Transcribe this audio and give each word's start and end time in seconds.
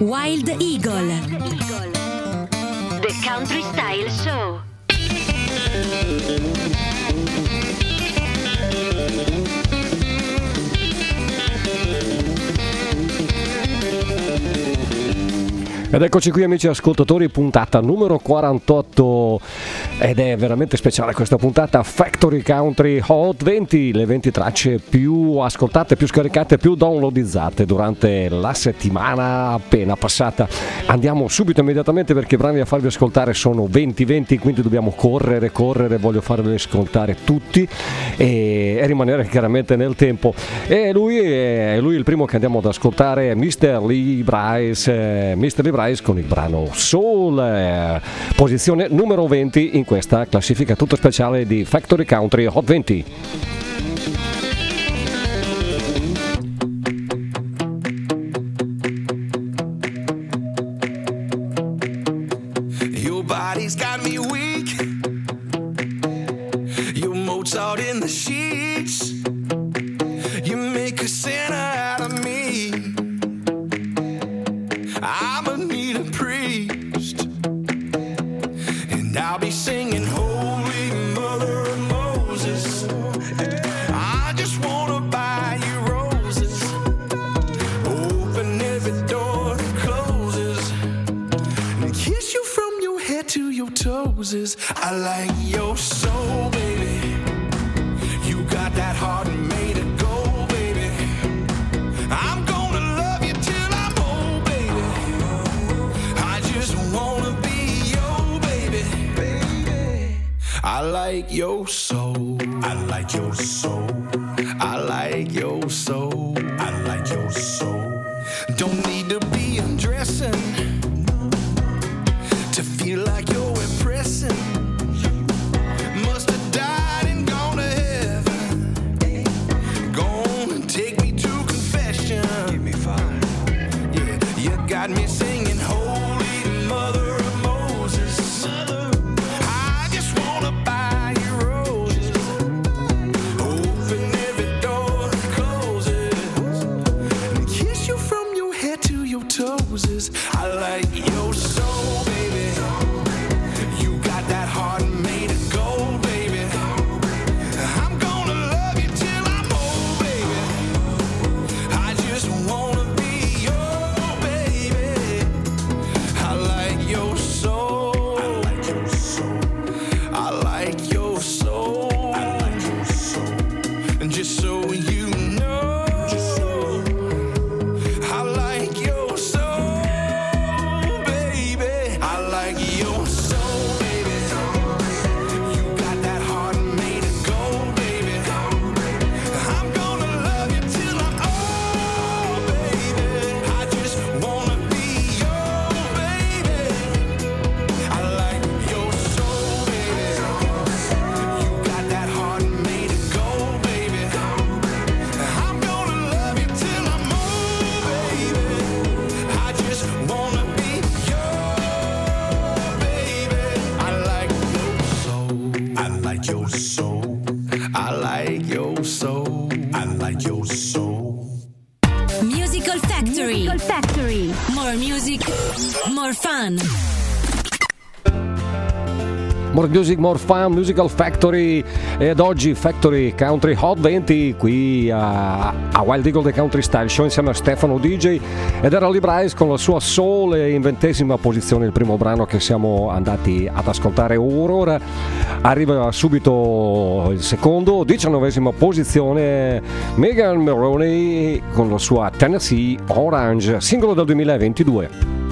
Wild 0.00 0.48
Eagle. 0.60 1.06
The 3.00 3.14
Country 3.22 3.62
Style 3.62 4.08
Show. 4.08 4.60
Ed 15.90 16.02
eccoci 16.02 16.32
qui 16.32 16.42
amici 16.42 16.66
ascoltatori, 16.66 17.28
puntata 17.28 17.80
numero 17.80 18.18
48 18.18 19.40
ed 20.00 20.18
è 20.18 20.36
veramente 20.36 20.76
speciale 20.76 21.12
questa 21.12 21.36
puntata 21.36 21.84
Factory 21.84 22.42
Country 22.42 23.00
Hot 23.06 23.44
20, 23.44 23.92
le 23.92 24.04
20 24.04 24.30
tracce 24.32 24.80
più 24.80 25.36
ascoltate, 25.36 25.94
più 25.94 26.08
scaricate, 26.08 26.58
più 26.58 26.74
downloadizzate 26.74 27.64
durante 27.64 28.28
la 28.28 28.54
settimana 28.54 29.50
appena 29.50 29.94
passata. 29.94 30.48
Andiamo 30.86 31.28
subito 31.28 31.60
immediatamente 31.60 32.12
perché 32.12 32.34
i 32.34 32.38
brani 32.38 32.58
da 32.58 32.64
farvi 32.64 32.88
ascoltare 32.88 33.32
sono 33.32 33.66
20-20, 33.66 34.40
quindi 34.40 34.62
dobbiamo 34.62 34.90
correre, 34.90 35.52
correre, 35.52 35.98
voglio 35.98 36.20
farvi 36.20 36.54
ascoltare 36.54 37.18
tutti 37.24 37.68
e, 38.16 38.78
e 38.80 38.86
rimanere 38.86 39.28
chiaramente 39.28 39.76
nel 39.76 39.94
tempo. 39.94 40.34
E 40.66 40.92
lui 40.92 41.18
è, 41.18 41.78
lui 41.78 41.94
il 41.94 42.02
primo 42.02 42.24
che 42.24 42.34
andiamo 42.34 42.58
ad 42.58 42.66
ascoltare, 42.66 43.32
Mr. 43.36 43.80
Lee 43.86 44.24
Bryce, 44.24 45.30
eh, 45.30 45.34
Mr. 45.36 45.62
Lee 45.62 45.70
Bryce 45.70 45.82
con 46.02 46.18
il 46.18 46.24
brano 46.24 46.70
Soul, 46.72 48.00
posizione 48.34 48.86
numero 48.88 49.26
20 49.26 49.76
in 49.76 49.84
questa 49.84 50.26
classifica 50.26 50.74
tutta 50.76 50.96
speciale 50.96 51.46
di 51.46 51.64
Factory 51.64 52.06
Country 52.06 52.46
Hot 52.46 52.64
20. 52.64 53.04
Got 134.86 134.90
me 134.98 135.06
singing 135.06 135.33
Music, 229.68 229.98
More 229.98 230.18
Fun, 230.18 230.52
Musical 230.52 230.88
Factory 230.90 231.62
ed 231.98 232.20
oggi 232.20 232.54
Factory 232.54 233.14
Country 233.14 233.56
Hot 233.58 233.78
20 233.78 234.36
qui 234.38 234.90
a, 234.90 235.48
a 235.72 235.82
Wild 235.82 236.06
Eagle 236.06 236.22
The 236.22 236.32
Country 236.32 236.62
Style 236.62 236.88
Show 236.88 237.04
insieme 237.04 237.30
a 237.30 237.32
Stefano 237.34 237.78
DJ 237.78 238.18
ed 238.60 238.72
era 238.72 238.88
Lee 238.88 239.32
con 239.34 239.48
la 239.48 239.56
sua 239.56 239.80
soul 239.80 240.36
in 240.36 240.60
ventesima 240.60 241.16
posizione 241.16 241.66
il 241.66 241.72
primo 241.72 241.96
brano 241.96 242.26
che 242.26 242.40
siamo 242.40 242.90
andati 242.90 243.48
ad 243.52 243.66
ascoltare 243.66 244.16
ora 244.16 244.78
arriva 245.42 245.90
subito 245.92 247.08
il 247.10 247.22
secondo 247.22 247.84
diciannovesima 247.84 248.52
posizione 248.52 249.62
Megan 249.96 250.42
Maroney 250.42 251.42
con 251.52 251.70
la 251.70 251.78
sua 251.78 252.10
Tennessee 252.16 252.76
Orange 252.88 253.60
singolo 253.60 253.94
del 253.94 254.04
2022 254.06 255.23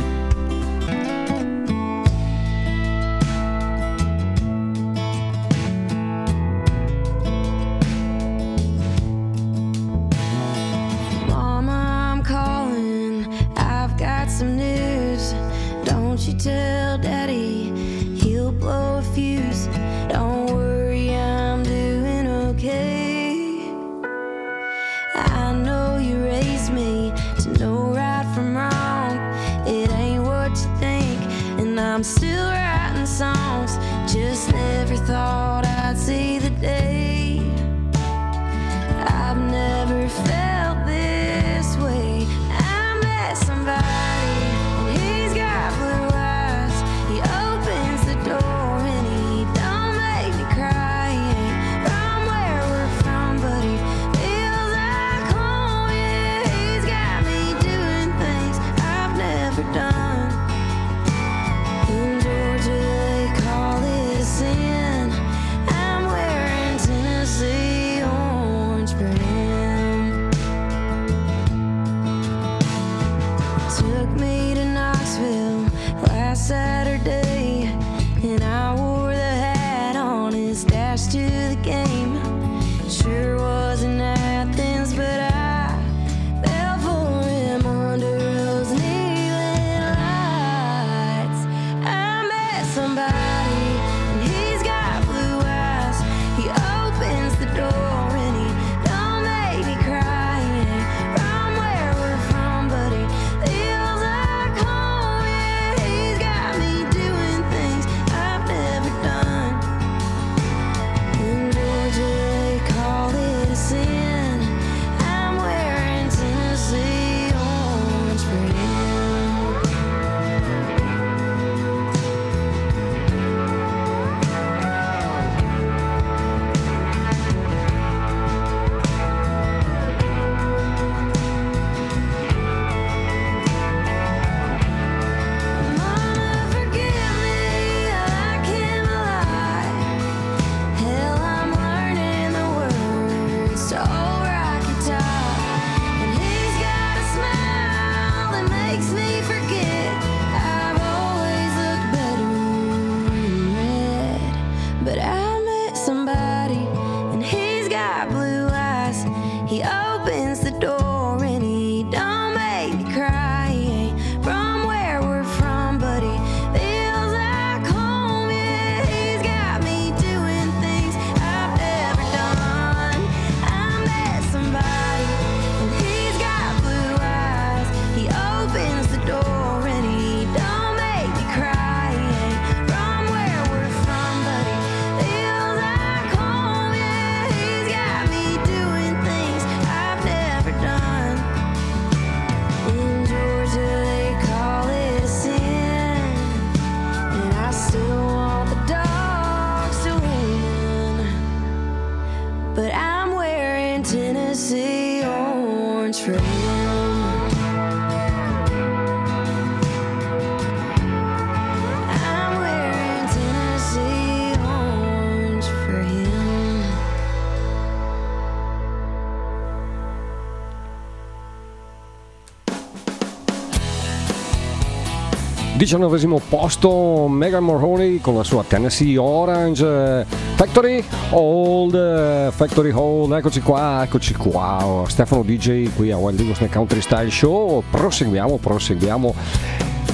19 225.78 226.20
posto 226.28 227.08
Megan 227.08 227.42
Morhoney 227.42 227.98
con 227.98 228.14
la 228.14 228.24
sua 228.24 228.44
Tennessee 228.46 228.98
Orange 228.98 229.64
eh, 230.00 230.04
Factory 230.34 230.84
Old 231.12 231.74
eh, 231.74 232.30
Factory 232.30 232.70
Hold 232.70 233.12
eccoci 233.12 233.40
qua 233.40 233.82
eccoci 233.82 234.12
qua. 234.12 234.66
Oh, 234.66 234.86
Stefano 234.86 235.22
DJ 235.22 235.74
qui 235.74 235.90
a 235.90 235.96
Wild 235.96 236.20
Eagles 236.20 236.46
Country 236.52 236.82
Style 236.82 237.10
Show. 237.10 237.62
Proseguiamo 237.70 238.36
proseguiamo. 238.36 239.14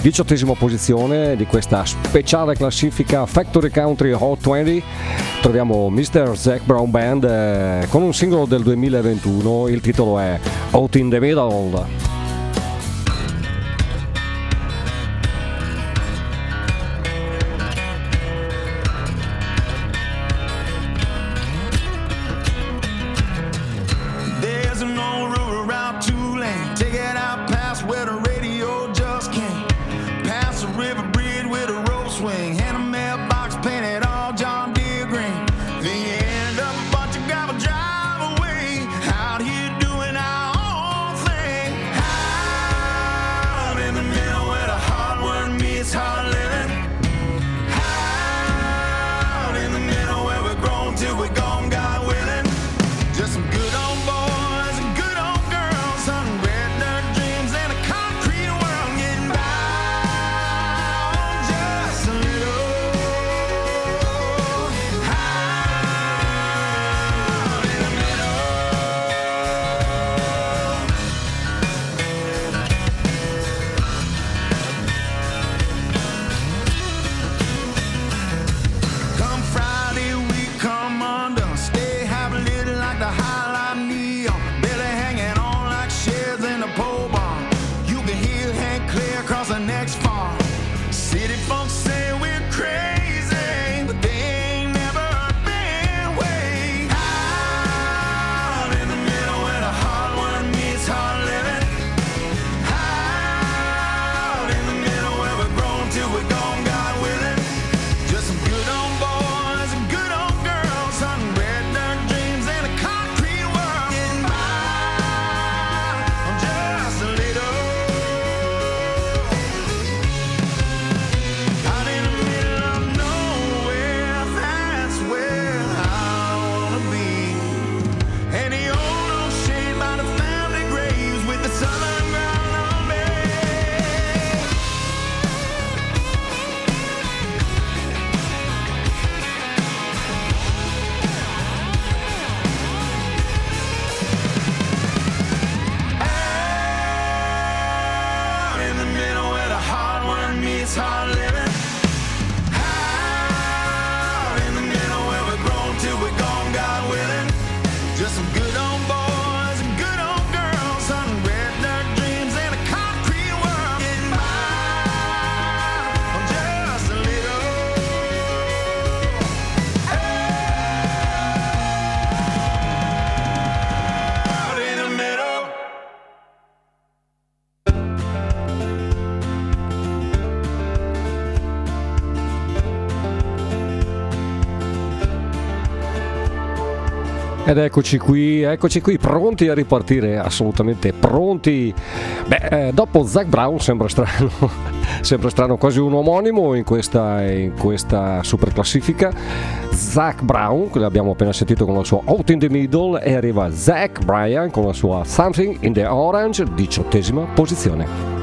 Diciottesima 0.00 0.54
posizione 0.54 1.36
di 1.36 1.46
questa 1.46 1.84
speciale 1.84 2.56
classifica 2.56 3.24
Factory 3.26 3.70
Country 3.70 4.10
Hot 4.10 4.40
20 4.40 4.82
troviamo 5.42 5.90
Mr. 5.90 6.36
Zack 6.36 6.64
Brown 6.64 6.90
Band 6.90 7.22
eh, 7.22 7.86
con 7.88 8.02
un 8.02 8.12
singolo 8.12 8.46
del 8.46 8.62
2021 8.62 9.68
il 9.68 9.80
titolo 9.80 10.18
è 10.18 10.40
Out 10.72 10.96
in 10.96 11.08
the 11.08 11.20
Middle. 11.20 12.07
Ed 187.48 187.56
eccoci 187.56 187.96
qui, 187.96 188.42
eccoci 188.42 188.82
qui, 188.82 188.98
pronti 188.98 189.48
a 189.48 189.54
ripartire, 189.54 190.18
assolutamente 190.18 190.92
pronti. 190.92 191.72
Beh, 192.26 192.66
eh, 192.66 192.72
dopo 192.74 193.04
Zach 193.04 193.24
Brown 193.24 193.58
sembra 193.58 193.88
strano, 193.88 194.30
sembra 195.00 195.30
strano, 195.30 195.56
quasi 195.56 195.78
un 195.78 195.94
omonimo 195.94 196.52
in 196.52 196.64
questa, 196.64 197.22
in 197.22 197.54
questa 197.58 198.22
super 198.22 198.52
classifica. 198.52 199.10
Zach 199.70 200.20
Brown, 200.20 200.70
che 200.70 200.84
abbiamo 200.84 201.12
appena 201.12 201.32
sentito 201.32 201.64
con 201.64 201.74
la 201.74 201.84
sua 201.84 202.02
Out 202.04 202.28
in 202.28 202.38
the 202.38 202.50
Middle, 202.50 203.02
e 203.02 203.14
arriva 203.14 203.50
Zach 203.50 204.04
Bryan 204.04 204.50
con 204.50 204.66
la 204.66 204.74
sua 204.74 205.04
Something 205.04 205.56
in 205.60 205.72
the 205.72 205.86
Orange, 205.86 206.44
diciottesima 206.52 207.28
posizione. 207.32 208.17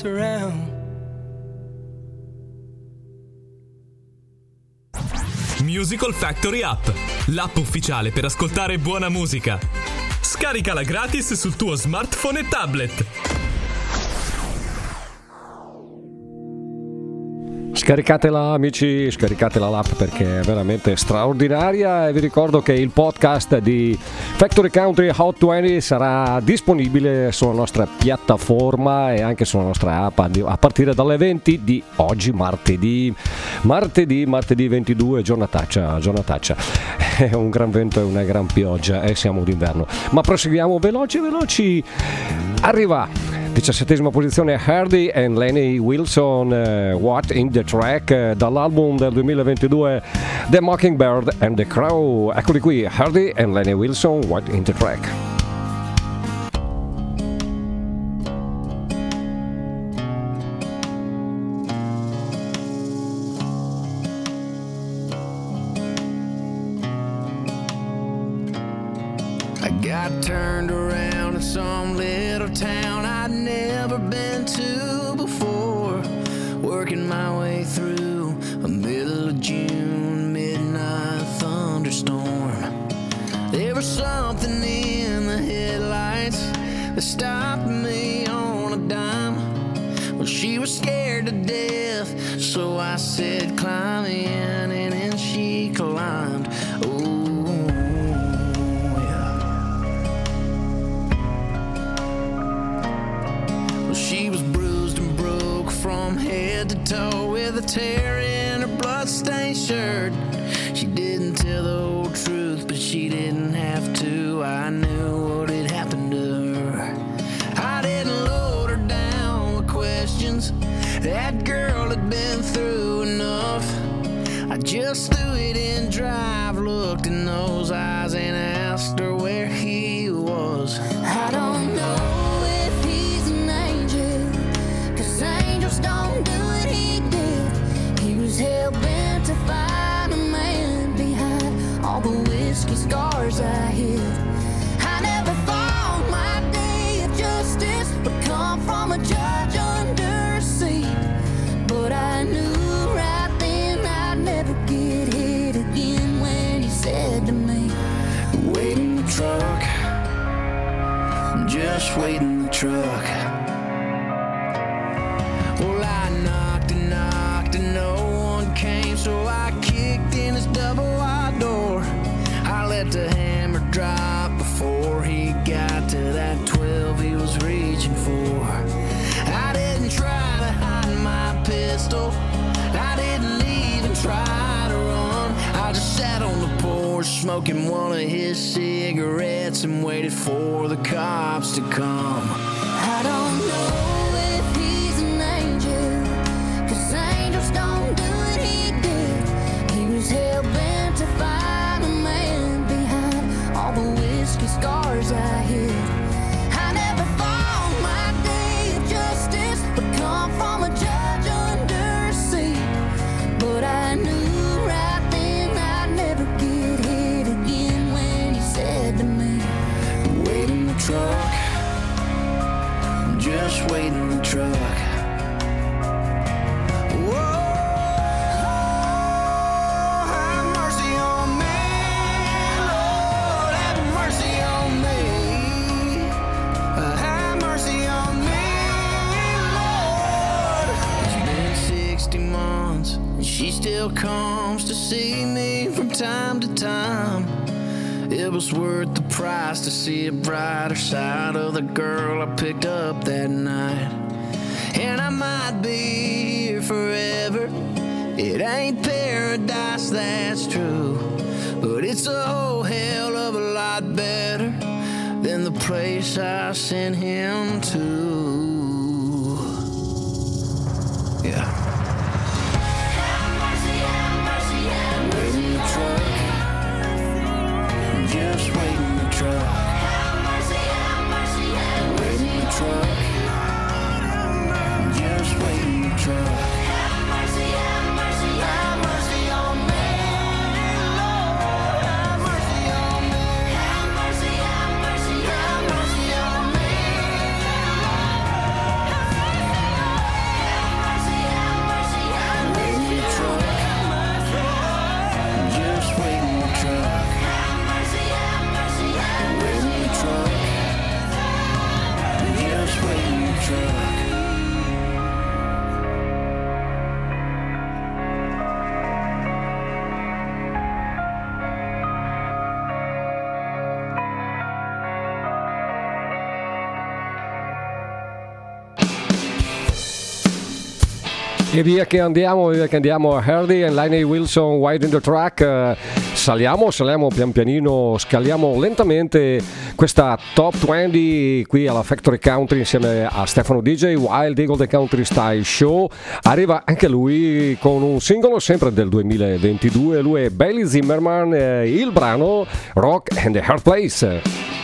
what's 0.00 0.04
around. 0.04 0.78
Musical 5.62 6.12
Factory 6.12 6.62
App, 6.62 6.88
l'app 7.26 7.56
ufficiale 7.56 8.10
per 8.10 8.24
ascoltare 8.24 8.78
buona 8.78 9.08
musica. 9.08 9.58
Scaricala 10.20 10.82
gratis 10.82 11.34
sul 11.34 11.56
tuo 11.56 11.74
smartphone 11.74 12.40
e 12.40 12.48
tablet. 12.48 13.39
Scaricatela 17.90 18.52
amici, 18.52 19.10
scaricatela 19.10 19.68
l'app 19.68 19.94
perché 19.96 20.38
è 20.38 20.42
veramente 20.44 20.94
straordinaria 20.94 22.06
e 22.06 22.12
vi 22.12 22.20
ricordo 22.20 22.62
che 22.62 22.72
il 22.72 22.90
podcast 22.90 23.58
di 23.58 23.98
Factory 23.98 24.70
Country 24.70 25.10
Hot 25.12 25.44
20 25.44 25.80
sarà 25.80 26.38
disponibile 26.40 27.32
sulla 27.32 27.52
nostra 27.52 27.88
piattaforma 27.88 29.12
e 29.12 29.22
anche 29.22 29.44
sulla 29.44 29.64
nostra 29.64 30.04
app 30.04 30.20
a 30.20 30.56
partire 30.56 30.94
dalle 30.94 31.16
20 31.16 31.64
di 31.64 31.82
oggi 31.96 32.30
martedì. 32.30 33.12
Martedì, 33.62 34.24
martedì 34.24 34.68
22, 34.68 35.22
giornataccia, 35.22 35.98
giornataccia. 35.98 36.56
È 37.18 37.34
un 37.34 37.50
gran 37.50 37.72
vento 37.72 37.98
e 37.98 38.04
una 38.04 38.22
gran 38.22 38.46
pioggia 38.46 39.02
e 39.02 39.16
siamo 39.16 39.42
d'inverno. 39.42 39.88
Ma 40.10 40.20
proseguiamo 40.20 40.78
veloci, 40.78 41.18
veloci. 41.18 41.84
Arriva 42.60 43.39
Diciassettesima 43.60 44.08
posizione 44.08 44.56
Hardy 44.56 45.08
e 45.08 45.28
Lenny 45.28 45.76
Wilson 45.76 46.50
uh, 46.50 46.98
What 46.98 47.30
in 47.30 47.50
the 47.50 47.62
Track 47.62 48.10
uh, 48.10 48.34
dall'album 48.34 48.96
del 48.96 49.12
2022 49.12 50.00
The 50.48 50.60
Mockingbird 50.62 51.34
and 51.40 51.56
the 51.56 51.66
Crow. 51.66 52.32
Eccoli 52.32 52.58
qui 52.58 52.86
Hardy 52.86 53.34
e 53.36 53.44
Lenny 53.44 53.74
Wilson 53.74 54.24
What 54.28 54.48
in 54.48 54.62
the 54.62 54.72
Track. 54.72 55.39
fuck. 159.20 159.62
I'm 161.34 161.46
just 161.46 161.94
waiting 161.98 162.42
the 162.44 162.48
truck. 162.48 163.29
smoking 187.30 187.68
one 187.68 187.92
of 187.92 188.00
his 188.00 188.54
cigarettes 188.54 189.62
and 189.62 189.84
waited 189.84 190.12
for 190.12 190.66
the 190.66 190.76
cops 190.78 191.54
to 191.54 191.60
come. 191.70 192.39
She 243.50 243.56
still 243.56 243.90
comes 243.90 244.62
to 244.66 244.74
see 244.76 245.24
me 245.24 245.66
from 245.74 245.90
time 245.90 246.38
to 246.38 246.54
time. 246.54 247.26
It 248.08 248.30
was 248.30 248.52
worth 248.52 248.94
the 248.94 249.02
price 249.12 249.62
to 249.62 249.72
see 249.72 250.06
a 250.06 250.12
brighter 250.12 250.76
side 250.76 251.34
of 251.34 251.54
the 251.54 251.62
girl 251.62 252.22
I 252.22 252.26
picked 252.36 252.64
up 252.64 253.02
that 253.06 253.28
night. 253.28 253.90
And 254.78 255.00
I 255.00 255.10
might 255.10 255.62
be 255.62 256.46
here 256.46 256.62
forever. 256.62 257.48
It 258.16 258.40
ain't 258.40 258.84
paradise, 258.84 259.90
that's 259.90 260.46
true. 260.46 260.96
But 261.60 261.84
it's 261.84 262.06
a 262.06 262.22
whole 262.28 262.62
hell 262.62 263.16
of 263.16 263.34
a 263.34 263.40
lot 263.40 263.96
better 263.96 264.50
than 265.22 265.42
the 265.42 265.56
place 265.58 266.16
I 266.18 266.52
sent 266.52 266.94
him 266.94 267.60
to. 267.72 268.09
E 331.52 331.64
via 331.64 331.84
che 331.84 331.98
andiamo, 331.98 332.48
via 332.50 332.68
che 332.68 332.76
andiamo. 332.76 333.16
Hardy 333.16 333.62
e 333.62 333.70
Liney 333.72 334.04
Wilson, 334.04 334.58
Wide 334.58 334.84
in 334.84 334.92
the 334.92 335.00
Track. 335.00 335.40
Eh, 335.40 335.76
saliamo, 336.12 336.70
saliamo 336.70 337.08
pian 337.08 337.32
pianino, 337.32 337.96
scaliamo 337.98 338.56
lentamente 338.60 339.42
questa 339.74 340.16
top 340.32 340.54
20 340.64 341.44
qui 341.48 341.66
alla 341.66 341.82
Factory 341.82 342.20
Country 342.20 342.60
insieme 342.60 343.04
a 343.04 343.26
Stefano 343.26 343.60
DJ, 343.60 343.96
Wild 343.96 344.38
Eagle 344.38 344.58
The 344.58 344.68
Country 344.68 345.04
Style 345.04 345.42
Show. 345.42 345.88
Arriva 346.22 346.62
anche 346.64 346.86
lui 346.86 347.58
con 347.60 347.82
un 347.82 348.00
singolo 348.00 348.38
sempre 348.38 348.72
del 348.72 348.88
2022. 348.88 350.02
Lui 350.02 350.22
è 350.22 350.30
Bailey 350.30 350.68
Zimmerman, 350.68 351.34
eh, 351.34 351.68
il 351.68 351.90
brano 351.90 352.46
Rock 352.74 353.24
and 353.24 353.34
the 353.34 353.40
Hard 353.40 353.62
Place. 353.62 354.59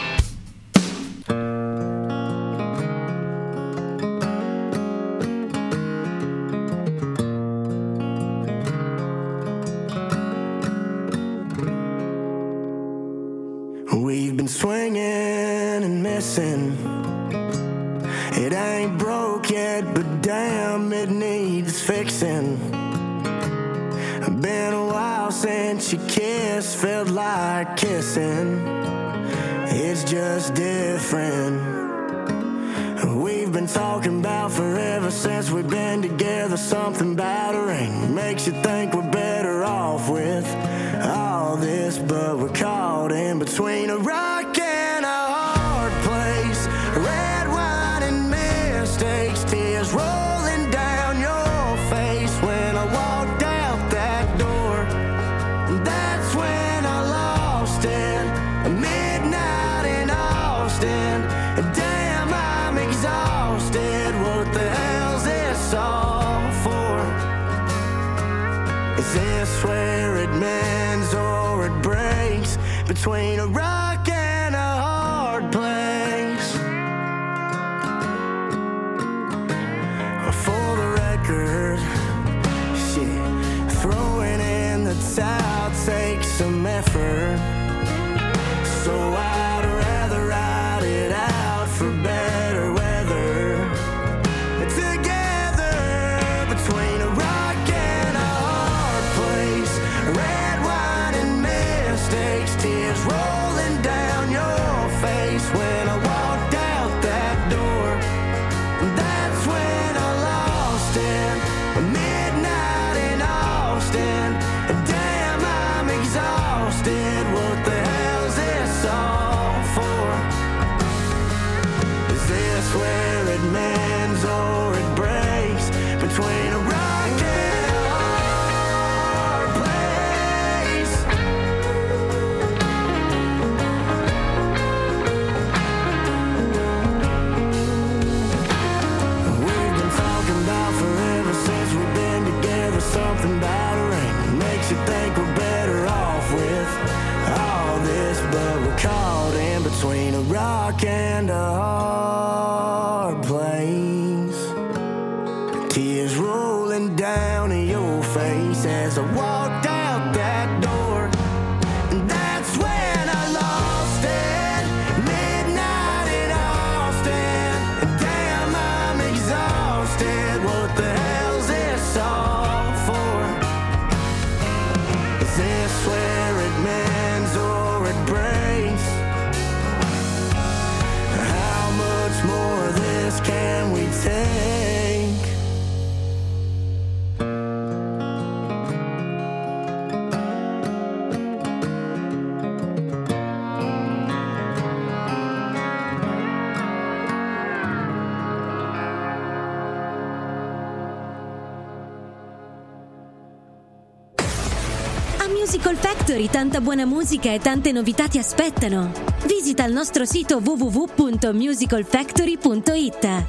Circle 205.67 205.83
Factory 205.83 206.29
tanta 206.29 206.61
buona 206.61 206.87
musica 206.87 207.33
e 207.33 207.41
tante 207.41 207.73
novità 207.73 208.07
ti 208.07 208.19
aspettano. 208.19 208.93
Visita 209.27 209.65
il 209.65 209.73
nostro 209.73 210.05
sito 210.05 210.37
www.musicalfactory.it. 210.37 213.25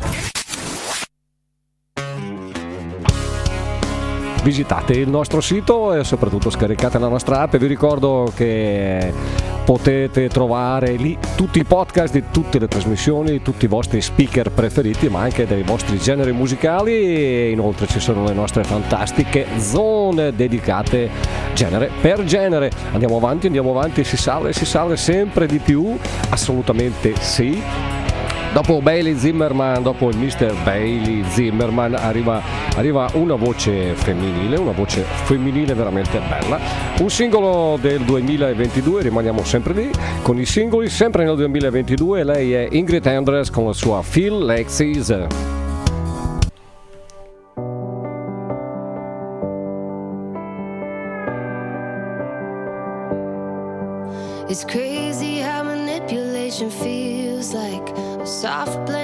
visitate 4.43 4.93
il 4.93 5.09
nostro 5.09 5.41
sito 5.41 5.93
e 5.93 6.03
soprattutto 6.05 6.49
scaricate 6.49 6.97
la 6.99 7.09
nostra 7.09 7.41
app. 7.41 7.57
Vi 7.57 7.65
ricordo 7.65 8.31
che 8.33 9.11
potete 9.67 10.29
trovare 10.29 10.93
lì 10.93 11.17
tutti 11.35 11.59
i 11.59 11.65
podcast 11.65 12.13
di 12.13 12.23
tutte 12.31 12.57
le 12.57 12.69
trasmissioni, 12.69 13.31
di 13.31 13.41
tutti 13.41 13.65
i 13.65 13.67
vostri 13.67 13.99
speaker 13.99 14.49
preferiti, 14.49 15.09
ma 15.09 15.19
anche 15.19 15.45
dei 15.45 15.63
vostri 15.63 15.97
generi 15.97 16.31
musicali. 16.31 16.93
E 16.93 17.49
inoltre 17.51 17.85
ci 17.85 17.99
sono 17.99 18.23
le 18.23 18.31
nostre 18.31 18.63
fantastiche 18.63 19.45
zone 19.57 20.33
dedicate 20.33 21.09
genere 21.53 21.91
per 21.99 22.23
genere. 22.23 22.71
Andiamo 22.93 23.17
avanti, 23.17 23.47
andiamo 23.47 23.71
avanti, 23.71 24.05
si 24.05 24.15
sale, 24.15 24.53
si 24.53 24.63
sale 24.63 24.95
sempre 24.95 25.47
di 25.47 25.59
più, 25.59 25.97
assolutamente 26.29 27.13
sì. 27.19 27.61
Dopo 28.53 28.81
Bailey 28.81 29.15
Zimmerman, 29.15 29.83
dopo 29.83 30.09
il 30.09 30.17
mister 30.17 30.53
Bailey 30.63 31.23
Zimmerman 31.29 31.93
arriva, 31.93 32.41
arriva, 32.75 33.09
una 33.13 33.35
voce 33.35 33.93
femminile, 33.93 34.57
una 34.57 34.71
voce 34.71 35.01
femminile 35.01 35.73
veramente 35.73 36.19
bella. 36.27 36.59
Un 36.99 37.09
singolo 37.09 37.77
del 37.79 38.01
2022, 38.01 39.03
rimaniamo 39.03 39.43
sempre 39.43 39.73
lì, 39.73 39.91
con 40.23 40.39
i 40.39 40.45
singoli 40.45 40.89
sempre 40.89 41.23
nel 41.23 41.35
2022, 41.35 42.23
lei 42.23 42.53
è 42.53 42.67
Ingrid 42.71 43.05
Andres 43.05 43.51
con 43.51 43.65
la 43.65 43.73
sua 43.73 44.01
Phil 44.01 44.43
Like 44.43 44.71
Caesar. 44.75 45.27
It's 54.49 54.63
crazy. 54.63 54.96
soft 58.37 58.85
blood. 58.85 58.96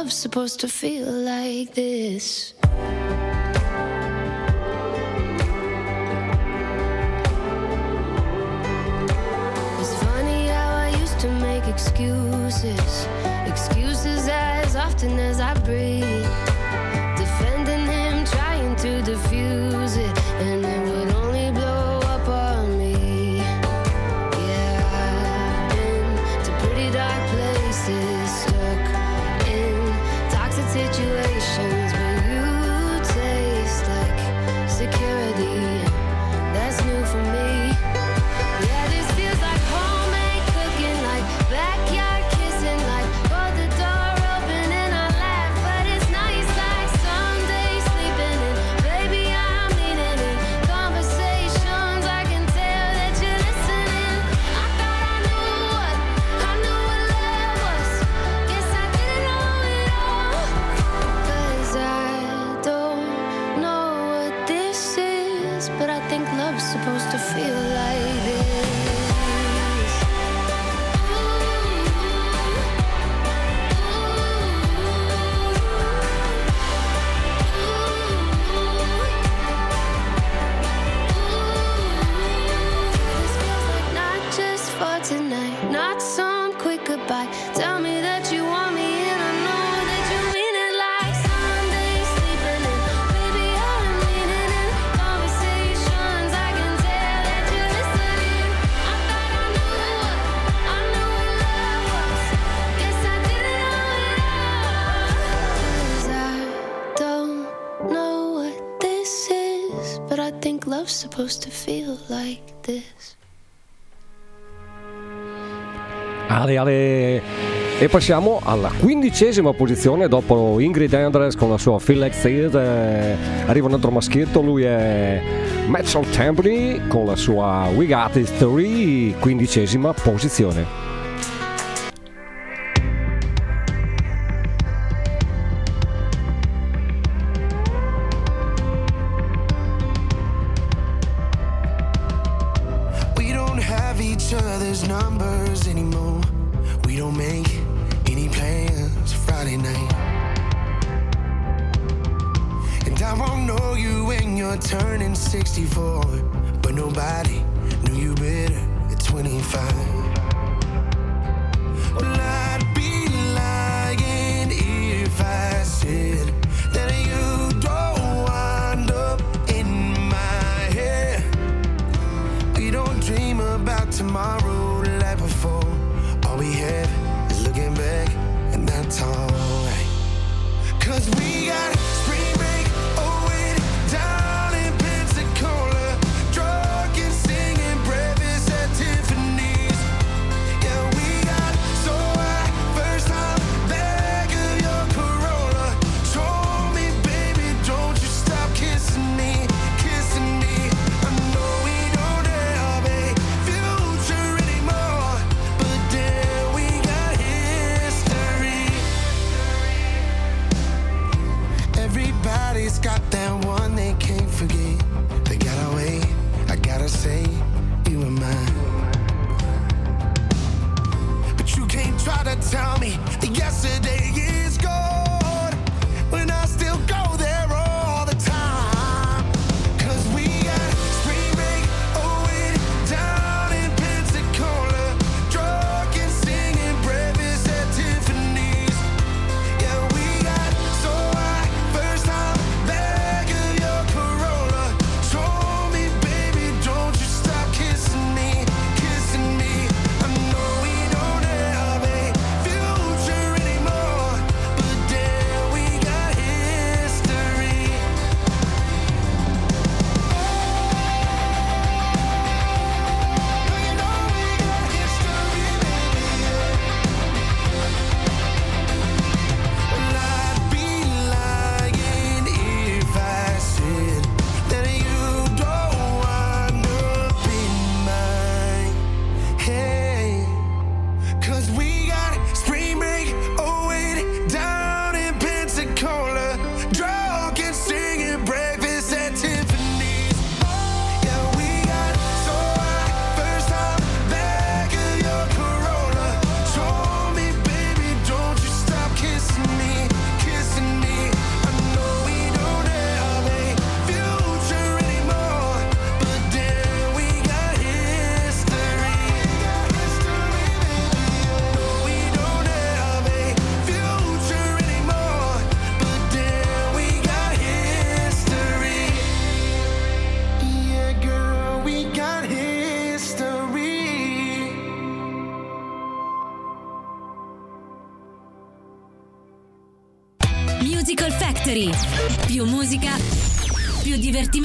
love 0.00 0.12
supposed 0.12 0.58
to 0.60 0.66
feel 0.66 1.12
like 1.12 1.74
this? 1.74 2.54
It's 9.78 9.94
funny 10.04 10.46
how 10.48 10.72
I 10.86 10.96
used 10.98 11.20
to 11.20 11.30
make 11.42 11.66
excuses, 11.66 13.06
excuses 13.44 14.26
as 14.28 14.74
often 14.74 15.18
as 15.18 15.38
I 15.38 15.52
breathe. 15.64 16.19
supposed 111.20 111.42
to 111.42 111.50
feel 111.50 111.98
like 112.08 112.40
this? 112.62 113.16
Ale, 116.28 116.56
ale. 116.56 117.22
E 117.78 117.88
passiamo 117.88 118.40
alla 118.42 118.70
quindicesima 118.78 119.52
posizione 119.52 120.06
dopo 120.06 120.60
Ingrid 120.60 120.92
Andres 120.94 121.34
con 121.34 121.50
la 121.50 121.58
sua 121.58 121.78
Feel 121.78 121.98
Like 121.98 122.16
This. 122.16 122.54
Eh, 122.54 123.16
arriva 123.46 123.66
un 123.66 123.74
altro 123.74 123.90
maschietto, 123.90 124.40
lui 124.40 124.62
è 124.62 125.20
Metzl 125.66 126.08
Tambri 126.10 126.80
con 126.88 127.06
la 127.06 127.16
sua 127.16 127.70
We 127.74 127.86
Got 127.86 128.16
It 128.16 128.36
quindicesima 129.18 129.92
posizione. 129.92 130.89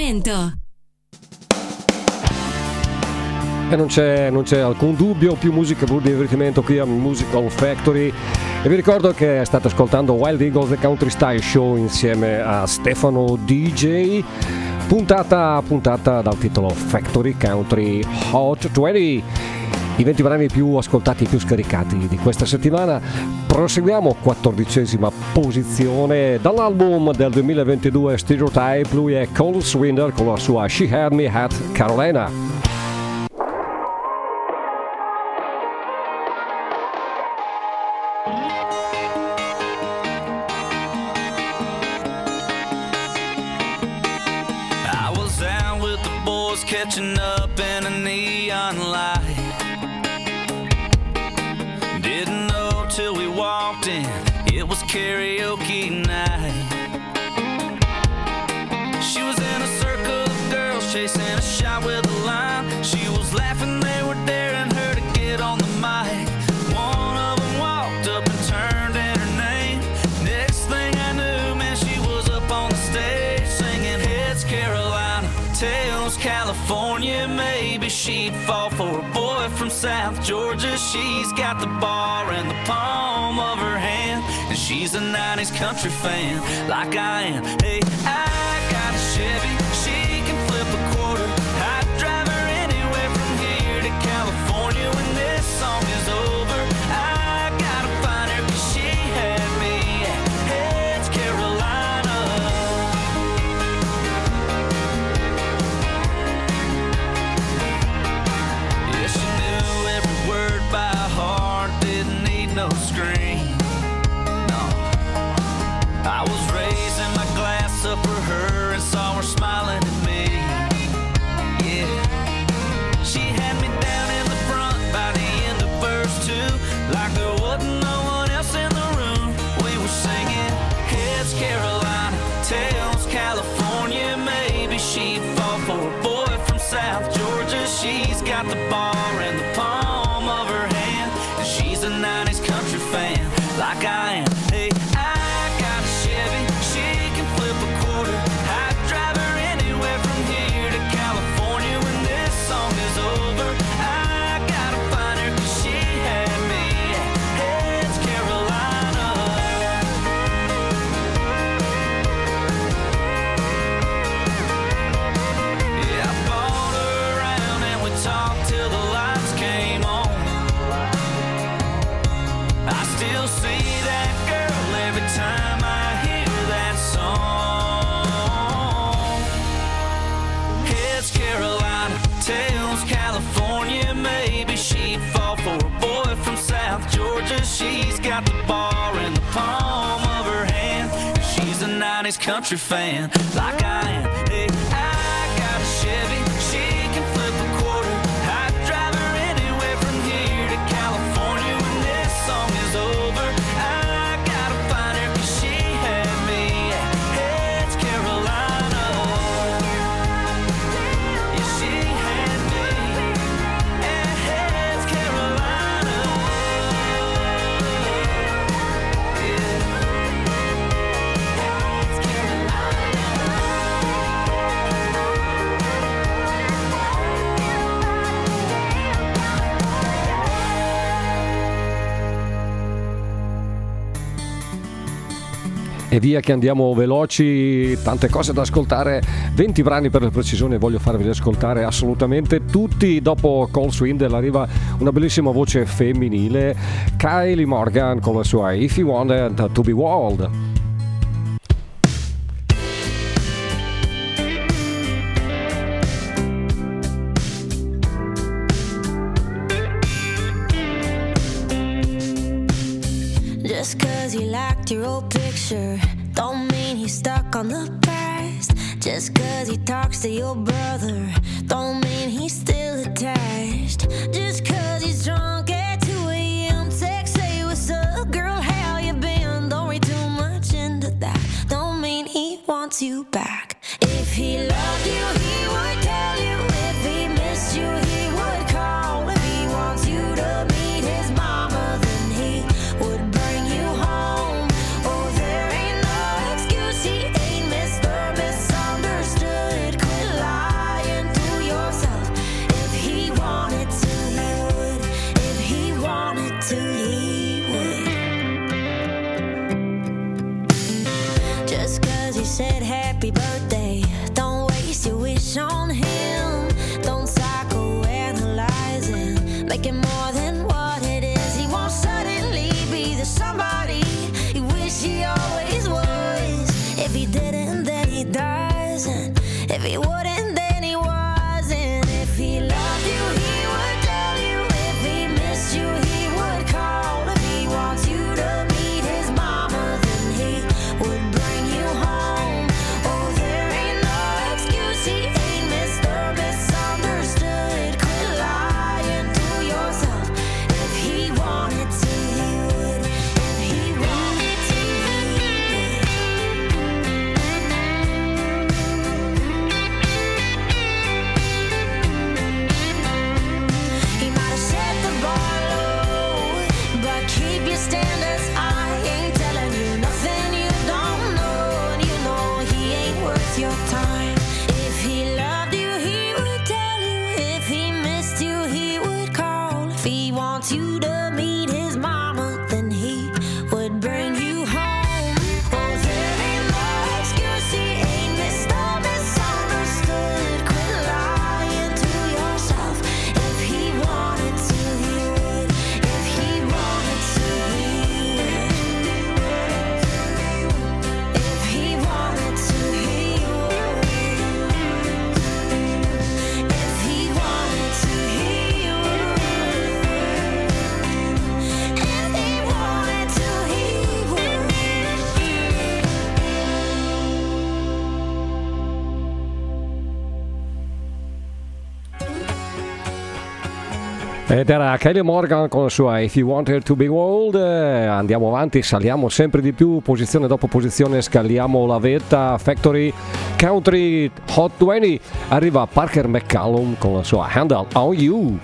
momento. 0.05 0.53
E 3.67 3.75
non 3.75 3.87
c'è, 3.87 4.29
non 4.29 4.43
c'è, 4.43 4.59
alcun 4.59 4.95
dubbio, 4.95 5.33
più 5.33 5.51
musica, 5.51 5.85
più 5.85 5.99
divertimento 5.99 6.61
qui 6.61 6.77
a 6.77 6.85
Musical 6.85 7.49
Factory. 7.49 8.13
E 8.61 8.69
vi 8.69 8.75
ricordo 8.75 9.11
che 9.11 9.41
state 9.43 9.67
ascoltando 9.67 10.13
Wild 10.13 10.41
Eagles 10.41 10.69
The 10.69 10.77
Country 10.77 11.09
Style 11.09 11.41
Show 11.41 11.75
insieme 11.75 12.39
a 12.39 12.67
Stefano 12.67 13.35
DJ. 13.35 14.23
Puntata, 14.87 15.59
puntata 15.67 16.21
dal 16.21 16.37
titolo 16.37 16.69
Factory 16.69 17.35
Country 17.39 18.03
Hot 18.31 18.69
20 18.69 19.23
i 19.97 20.03
20 20.03 20.23
brani 20.23 20.47
più 20.47 20.73
ascoltati 20.75 21.23
e 21.23 21.27
più 21.27 21.39
scaricati 21.39 22.07
di 22.07 22.17
questa 22.17 22.45
settimana. 22.45 23.01
Proseguiamo, 23.47 24.17
14 24.21 24.97
posizione, 25.31 26.39
dall'album 26.41 27.13
del 27.13 27.31
2022 27.31 28.17
Stereotype, 28.17 28.89
lui 28.91 29.13
è 29.13 29.27
Cold 29.33 29.61
Swinder 29.61 30.11
con 30.11 30.27
la 30.27 30.37
sua 30.37 30.67
She 30.67 30.89
Had 30.91 31.13
Me 31.13 31.27
Hat 31.27 31.71
Carolina. 31.71 32.29
catching 46.67 47.17
up 47.17 47.59
in 47.59 47.85
a 47.85 47.89
neon 47.89 48.77
light. 48.91 49.34
till 52.95 53.13
we 53.13 53.27
walked 53.27 53.87
in. 53.87 54.05
It 54.47 54.65
was 54.65 54.81
karaoke 54.83 55.91
night. 56.07 56.64
South 79.85 80.19
Georgia, 80.25 80.75
she's 80.79 81.31
got 81.33 81.59
the 81.59 81.67
bar 81.67 82.33
in 82.33 82.47
the 82.47 82.55
palm 82.65 83.37
of 83.37 83.59
her 83.59 83.77
hand. 83.77 84.23
And 84.49 84.57
she's 84.57 84.95
a 84.95 84.99
90s 84.99 85.55
country 85.55 85.91
fan, 85.91 86.41
like 86.67 86.97
I 86.97 87.21
am. 87.21 87.43
Hey, 87.59 87.81
I 88.03 88.67
got 88.71 88.95
a 88.95 89.15
Chevy. 89.15 89.54
she's 187.55 187.99
got 187.99 188.25
the 188.25 188.33
bar 188.47 188.99
in 188.99 189.13
the 189.13 189.21
palm 189.31 190.01
of 190.01 190.25
her 190.25 190.45
hand. 190.45 190.89
She's 191.23 191.61
a 191.61 191.67
90s 191.67 192.19
country 192.19 192.57
fan, 192.57 193.09
like 193.35 193.63
I 193.63 193.89
am. 193.91 194.24
e 235.95 235.99
via 236.01 236.19
che 236.19 236.33
andiamo 236.33 236.73
veloci, 236.73 237.77
tante 237.81 238.09
cose 238.09 238.33
da 238.33 238.41
ascoltare, 238.41 239.01
20 239.33 239.63
brani 239.63 239.89
per 239.89 240.01
la 240.01 240.09
precisione, 240.09 240.57
voglio 240.57 240.77
farvi 240.77 241.07
ascoltare 241.07 241.63
assolutamente 241.63 242.43
tutti. 242.43 243.01
Dopo 243.01 243.47
Cole 243.49 243.71
Swindle 243.71 244.13
arriva 244.13 244.45
una 244.79 244.91
bellissima 244.91 245.31
voce 245.31 245.65
femminile, 245.65 246.53
Kylie 246.97 247.45
Morgan 247.45 248.01
con 248.01 248.17
la 248.17 248.23
sua 248.23 248.51
If 248.51 248.75
You 248.75 248.89
Want 248.89 249.53
to 249.53 249.61
Be 249.61 249.71
Wild. 249.71 250.54
Just 268.85 269.15
cause 269.15 269.47
he 269.47 269.57
talks 269.57 270.03
to 270.03 270.09
your 270.09 270.35
brother, 270.35 271.11
don't 271.47 271.83
mean 271.83 272.07
he's 272.07 272.39
still 272.39 272.83
attached. 272.85 273.89
Just 274.13 274.45
cause 274.45 274.83
he's 274.83 275.03
drunk 275.03 275.49
at 275.49 275.81
2 275.81 275.91
a.m. 276.09 276.69
Text, 276.69 277.15
say 277.15 277.43
what's 277.43 277.71
up, 277.71 278.11
girl, 278.11 278.39
how 278.39 278.77
you 278.77 278.93
been? 278.93 279.49
Don't 279.49 279.69
read 279.69 279.81
too 279.81 280.09
much 280.09 280.53
into 280.53 280.91
that, 280.99 281.19
don't 281.49 281.81
mean 281.81 282.05
he 282.05 282.39
wants 282.45 282.79
you 282.79 283.05
back. 283.05 283.44
Ed 424.45 424.51
era 424.51 424.77
Kelly 424.77 425.01
Morgan 425.01 425.49
con 425.49 425.63
la 425.63 425.69
sua 425.69 426.01
If 426.01 426.17
You 426.17 426.29
Wanted 426.29 426.61
to 426.61 426.75
Be 426.75 426.85
World. 426.85 427.33
Eh, 427.33 427.87
andiamo 427.87 428.27
avanti, 428.27 428.61
saliamo 428.61 429.09
sempre 429.09 429.41
di 429.41 429.53
più, 429.53 429.79
posizione 429.79 430.27
dopo 430.27 430.45
posizione, 430.45 431.01
scaliamo 431.01 431.65
la 431.65 431.79
vetta. 431.79 432.37
Factory 432.37 432.93
Country 433.39 434.11
Hot 434.35 434.63
20. 434.63 434.99
Arriva 435.29 435.65
Parker 435.65 436.07
McCallum 436.07 436.75
con 436.77 436.93
la 436.93 437.01
sua 437.01 437.27
Handle 437.33 437.65
on 437.73 437.93
You. 437.95 438.39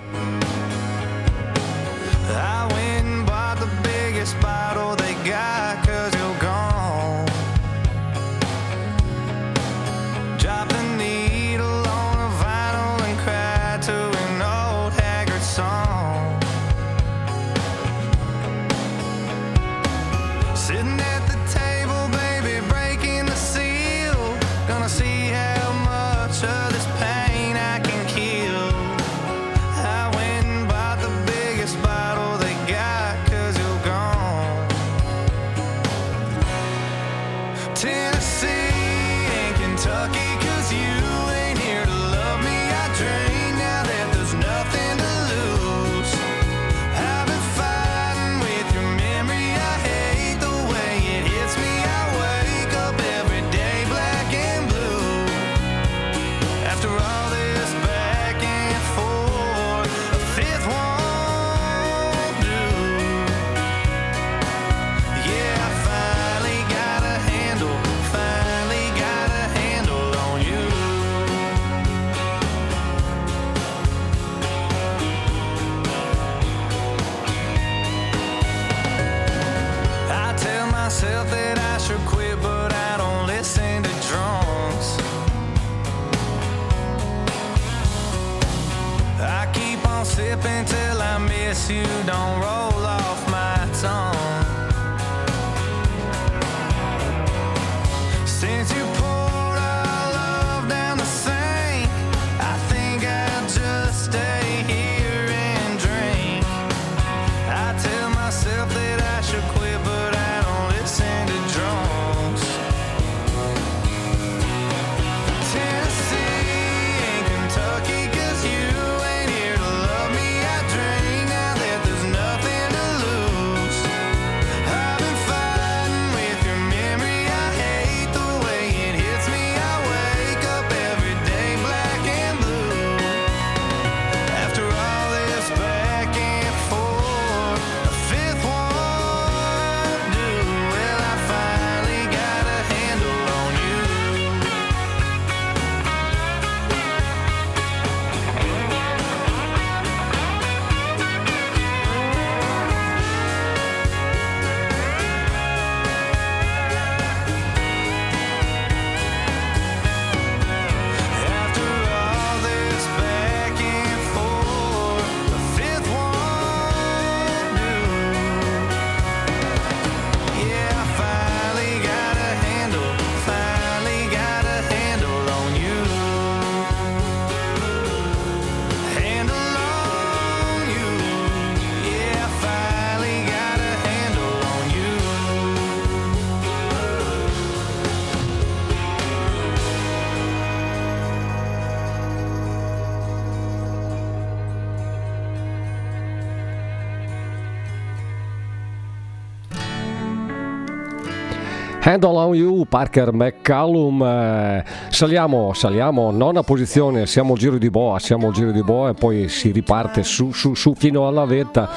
Handle 201.92 202.18
on 202.18 202.34
You, 202.34 202.66
Parker 202.66 203.12
McCallum. 203.12 204.02
Eh, 204.02 204.64
saliamo, 204.90 205.52
saliamo, 205.54 206.10
nona 206.12 206.42
posizione, 206.42 207.06
siamo 207.06 207.34
al 207.34 207.40
giro 207.40 207.58
di 207.58 207.70
boa, 207.70 208.00
siamo 208.00 208.28
al 208.28 208.34
giro 208.34 208.52
di 208.52 208.64
boa 208.64 208.92
e 208.92 208.94
poi 208.94 209.28
si 209.28 209.52
riparte 209.52 210.04
su, 210.04 210.32
su, 210.32 210.54
su 210.54 210.74
fino 210.74 211.06
alla 211.08 211.26
vetta 211.26 211.70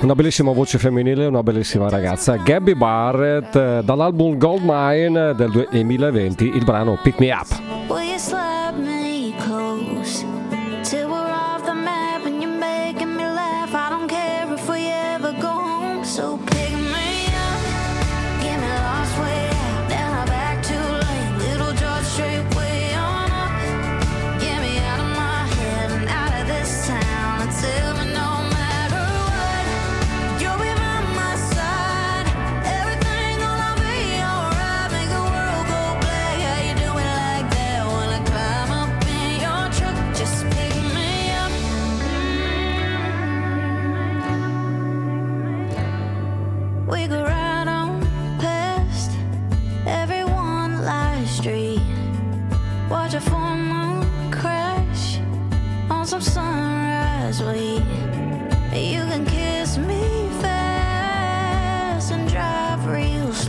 una 0.00 0.16
bellissima 0.16 0.50
voce 0.50 0.78
femminile, 0.78 1.26
una 1.26 1.44
bellissima 1.44 1.88
ragazza, 1.88 2.34
Gabby 2.34 2.74
Barrett, 2.74 3.54
eh, 3.54 3.82
dall'album 3.84 4.36
Goldmine 4.36 5.32
del 5.34 5.68
2020, 5.70 6.50
eh, 6.50 6.56
il 6.56 6.64
brano 6.64 6.98
Pick 7.00 7.20
Me 7.20 7.30
Up. 7.30 8.51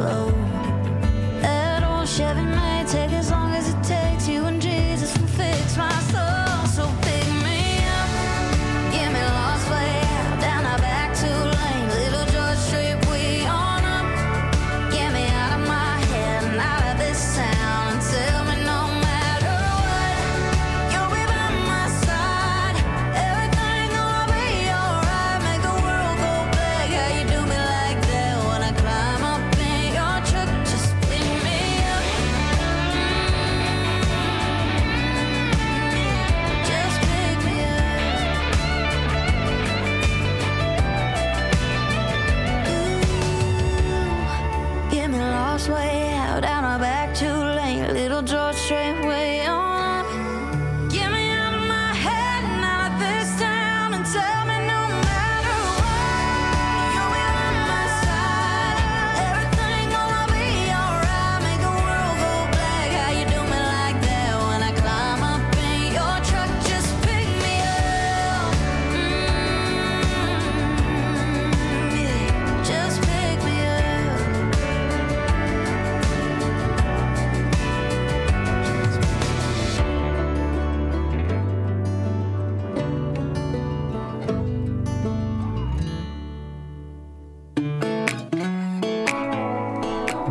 slow. 0.03 0.27
I 1.43 1.79
don't 1.79 2.52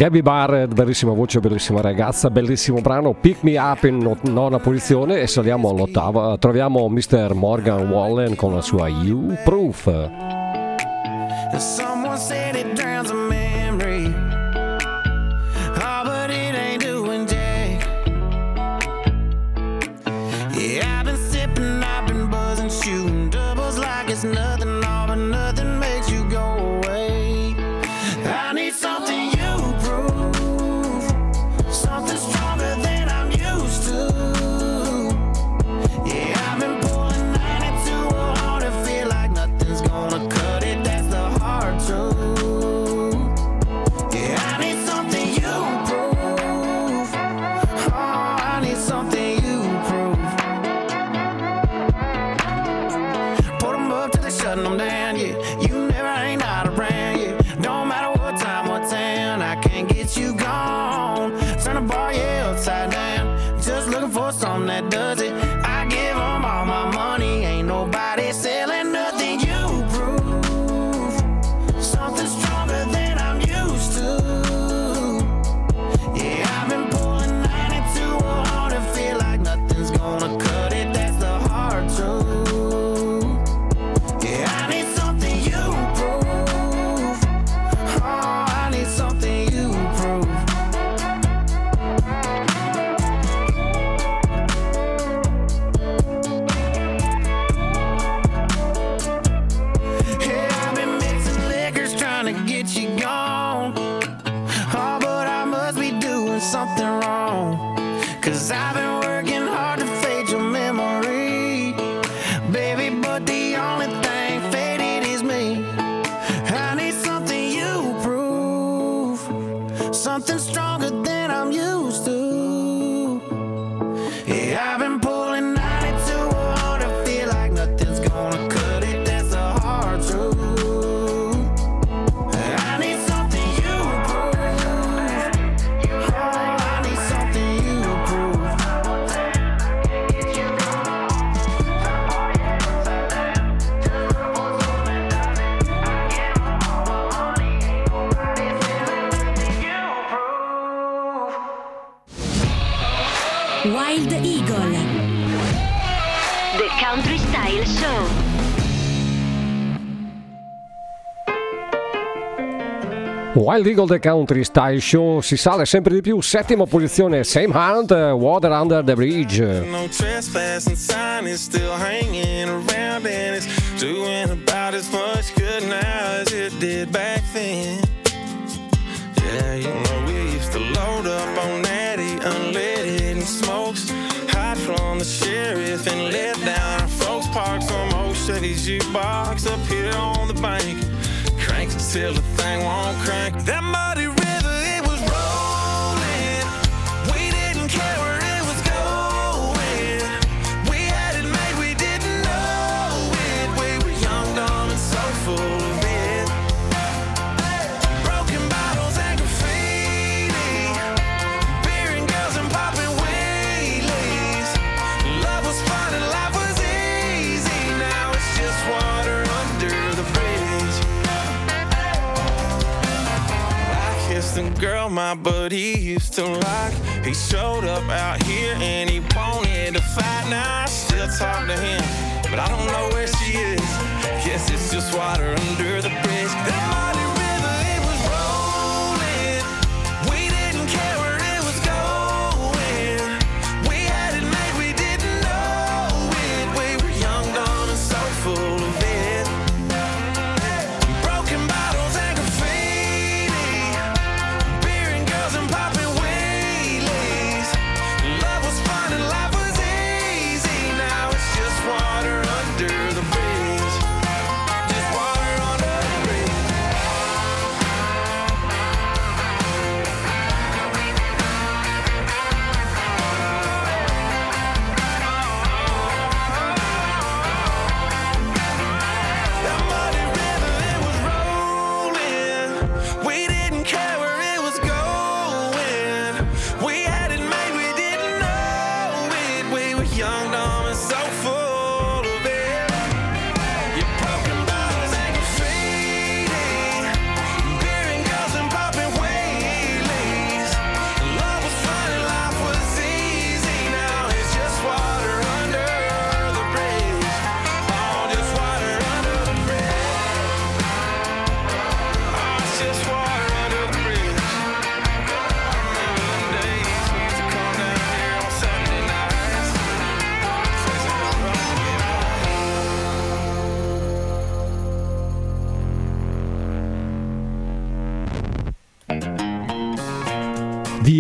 Gabby 0.03 0.21
Barrett, 0.21 0.75
bellissima 0.75 1.13
voce, 1.13 1.39
bellissima 1.39 1.81
ragazza, 1.81 2.29
bellissimo 2.29 2.81
brano. 2.81 3.13
Pick 3.13 3.45
Me 3.45 3.57
Up 3.57 3.85
in 3.85 4.17
nona 4.23 4.59
posizione 4.59 5.21
e 5.21 5.29
saliamo 5.29 5.69
all'ottava. 5.69 6.37
Troviamo 6.39 6.89
Mr. 6.89 7.35
Morgan 7.35 7.89
Wallen 7.89 8.35
con 8.35 8.53
la 8.53 8.63
sua 8.63 8.89
You 8.89 9.37
Proof. 9.45 10.11
Wild 163.53 163.67
Eagle 163.67 163.87
The 163.87 163.99
Country 163.99 164.45
Style 164.45 164.81
Show 164.81 165.21
si 165.21 165.37
sale 165.37 165.67
sempre 165.67 165.93
di 165.93 166.01
più, 166.01 166.23
settima 166.23 166.65
posizione 166.65 167.23
Same 167.23 167.53
Hunt, 167.53 167.91
eh, 167.91 168.11
Water 168.11 168.51
Under 168.51 168.83
the 168.83 168.95
Bridge. 168.95 169.43
No 169.43 169.87
trespassing 169.89 170.75
sign 170.75 171.27
is 171.27 171.43
still 171.43 171.77
hanging 171.77 172.49
around 172.49 173.05
and 173.05 173.37
it's 173.37 173.47
doing 173.79 174.31
about 174.31 174.73
as 174.73 174.91
much 174.91 175.35
good 175.35 175.69
now 175.69 176.23
as 176.23 176.33
it 176.33 176.59
did 176.61 176.91
back 176.91 177.21
then. 177.35 177.79
Yeah, 179.23 179.55
you 179.57 179.69
know 179.69 180.07
we 180.07 180.33
used 180.33 180.51
to 180.53 180.59
load 180.59 181.07
up 181.07 181.45
on 181.45 181.61
natty, 181.61 182.17
unleaded 182.25 183.13
and 183.13 183.23
smokes. 183.23 183.91
Hide 184.31 184.57
from 184.57 184.99
the 184.99 185.05
sheriff 185.05 185.87
and 185.87 186.11
let 186.11 186.41
down 186.43 186.81
our 186.81 186.89
folks. 186.89 187.27
Park 187.29 187.61
some 187.61 187.93
old 188.01 188.17
Chevy's 188.17 188.67
jukebox 188.67 189.47
up 189.47 189.61
here 189.69 189.93
on 189.93 190.27
the 190.27 190.41
bank. 190.41 190.82
till 191.93 192.15
the 192.15 192.23
thing 192.41 192.65
won't 192.65 192.97
crank. 193.05 193.37
That 193.45 193.63
muddy 193.63 194.02
girl 224.83 224.91
my 224.91 225.15
buddy 225.15 225.79
used 225.79 226.13
to 226.15 226.25
like. 226.25 226.75
He 227.05 227.15
showed 227.15 227.65
up 227.65 227.89
out 227.91 228.23
here 228.23 228.55
and 228.59 228.91
he 228.91 229.01
wanted 229.15 229.75
to 229.75 229.81
fight. 229.81 230.27
Now 230.29 230.63
I 230.63 230.67
still 230.67 231.09
talk 231.09 231.47
to 231.47 231.57
him, 231.57 231.83
but 232.31 232.39
I 232.39 232.49
don't 232.49 232.67
know 232.67 232.89
where 232.95 233.07
she 233.07 233.33
is. 233.39 233.61
Guess 234.25 234.51
it's 234.51 234.73
just 234.73 234.97
water 234.97 235.35
under 235.39 235.83
the 235.83 236.02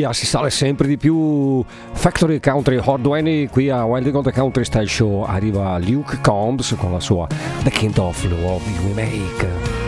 via, 0.03 0.13
si 0.13 0.27
sale 0.27 0.51
sempre 0.51 0.89
di 0.89 0.97
più. 0.97 1.65
Factory 1.93 2.41
Country 2.41 2.81
Hot 2.83 3.01
20 3.01 3.49
qui 3.51 3.69
a 3.71 3.85
Wild 3.85 4.11
Gold 4.11 4.33
Country 4.33 4.65
Style 4.65 4.87
Show 4.87 5.23
arriva 5.23 5.79
Luke 5.79 6.19
Combs 6.21 6.75
con 6.77 6.93
la 6.93 7.01
sua 7.01 7.27
The 7.63 7.71
Kind 7.71 7.99
of 7.99 8.25
Love 8.25 8.63
You 8.69 8.95
Make. 8.95 9.82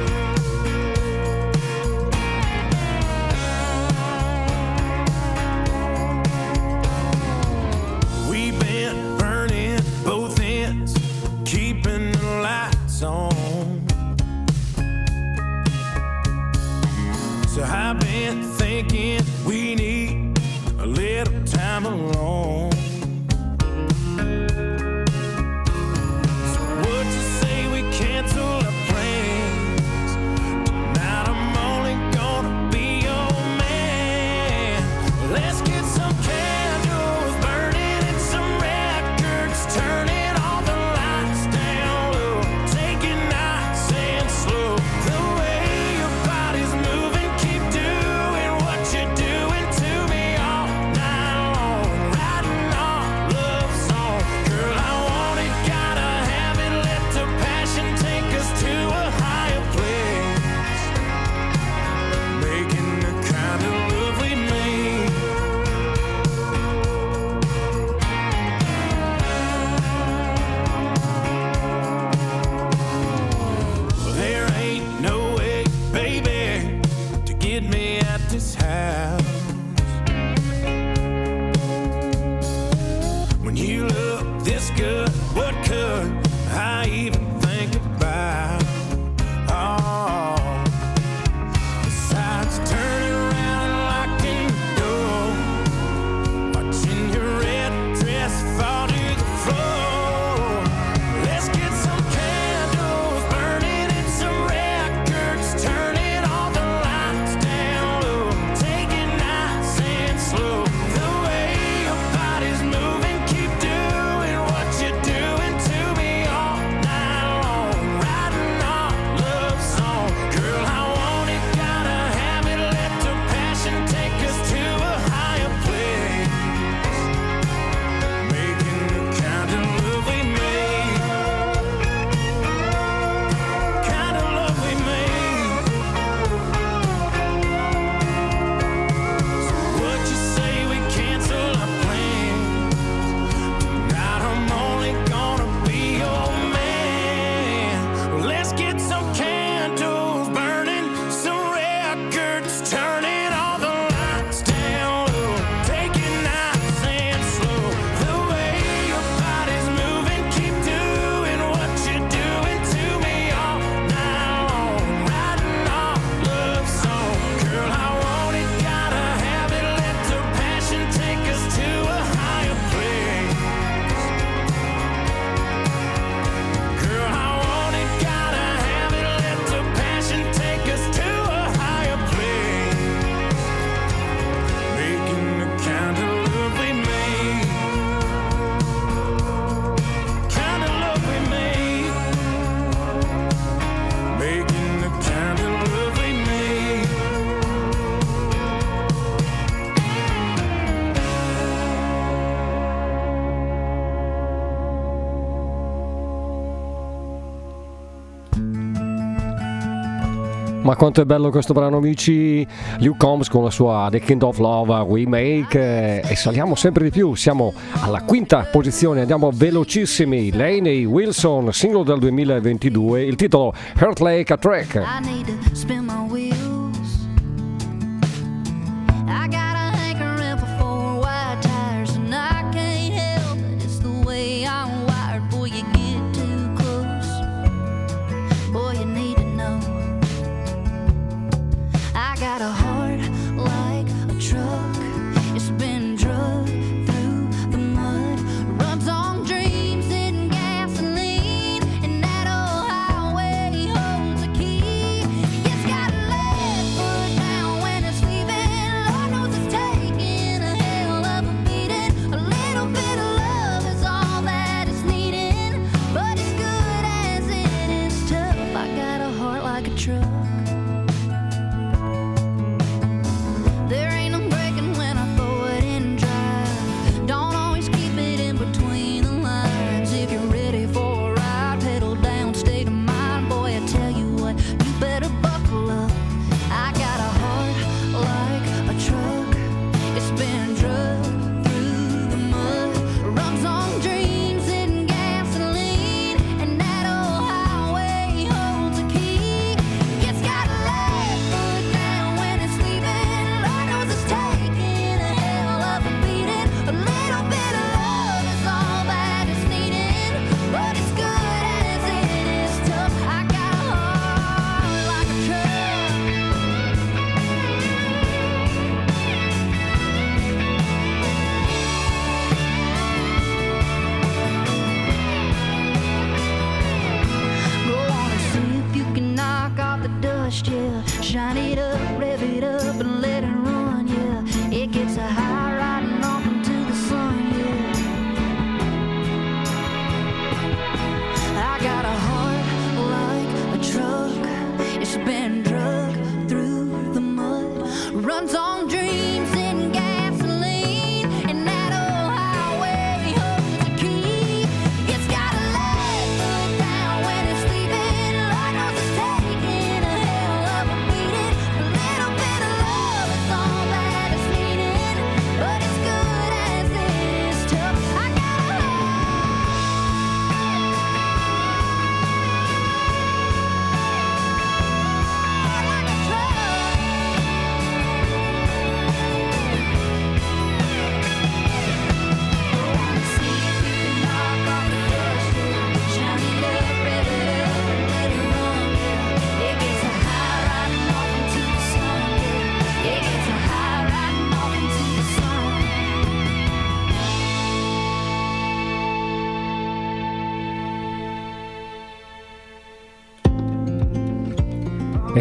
Ma 210.75 210.81
quanto 210.81 211.03
è 211.03 211.05
bello 211.05 211.31
questo 211.31 211.53
brano, 211.53 211.77
amici! 211.77 212.45
Luke 212.81 212.99
Combs 212.99 213.29
con 213.29 213.45
la 213.45 213.51
sua 213.51 213.87
The 213.93 214.01
Kind 214.01 214.25
of 214.25 214.39
Love 214.39 214.85
remake 214.93 216.03
eh, 216.03 216.03
e 216.05 216.17
saliamo 216.17 216.57
sempre 216.57 216.83
di 216.83 216.91
più. 216.91 217.15
Siamo 217.15 217.53
alla 217.81 218.03
quinta 218.03 218.49
posizione, 218.51 219.03
andiamo 219.03 219.31
velocissimi. 219.33 220.33
Laney 220.33 220.85
Wilson, 220.85 221.53
singolo 221.53 221.85
del 221.85 222.01
2022, 222.01 223.05
il 223.05 223.15
titolo 223.15 223.55
Heart 223.79 224.01
Lake 224.01 224.33
a 224.33 224.37
Track. 224.37 225.44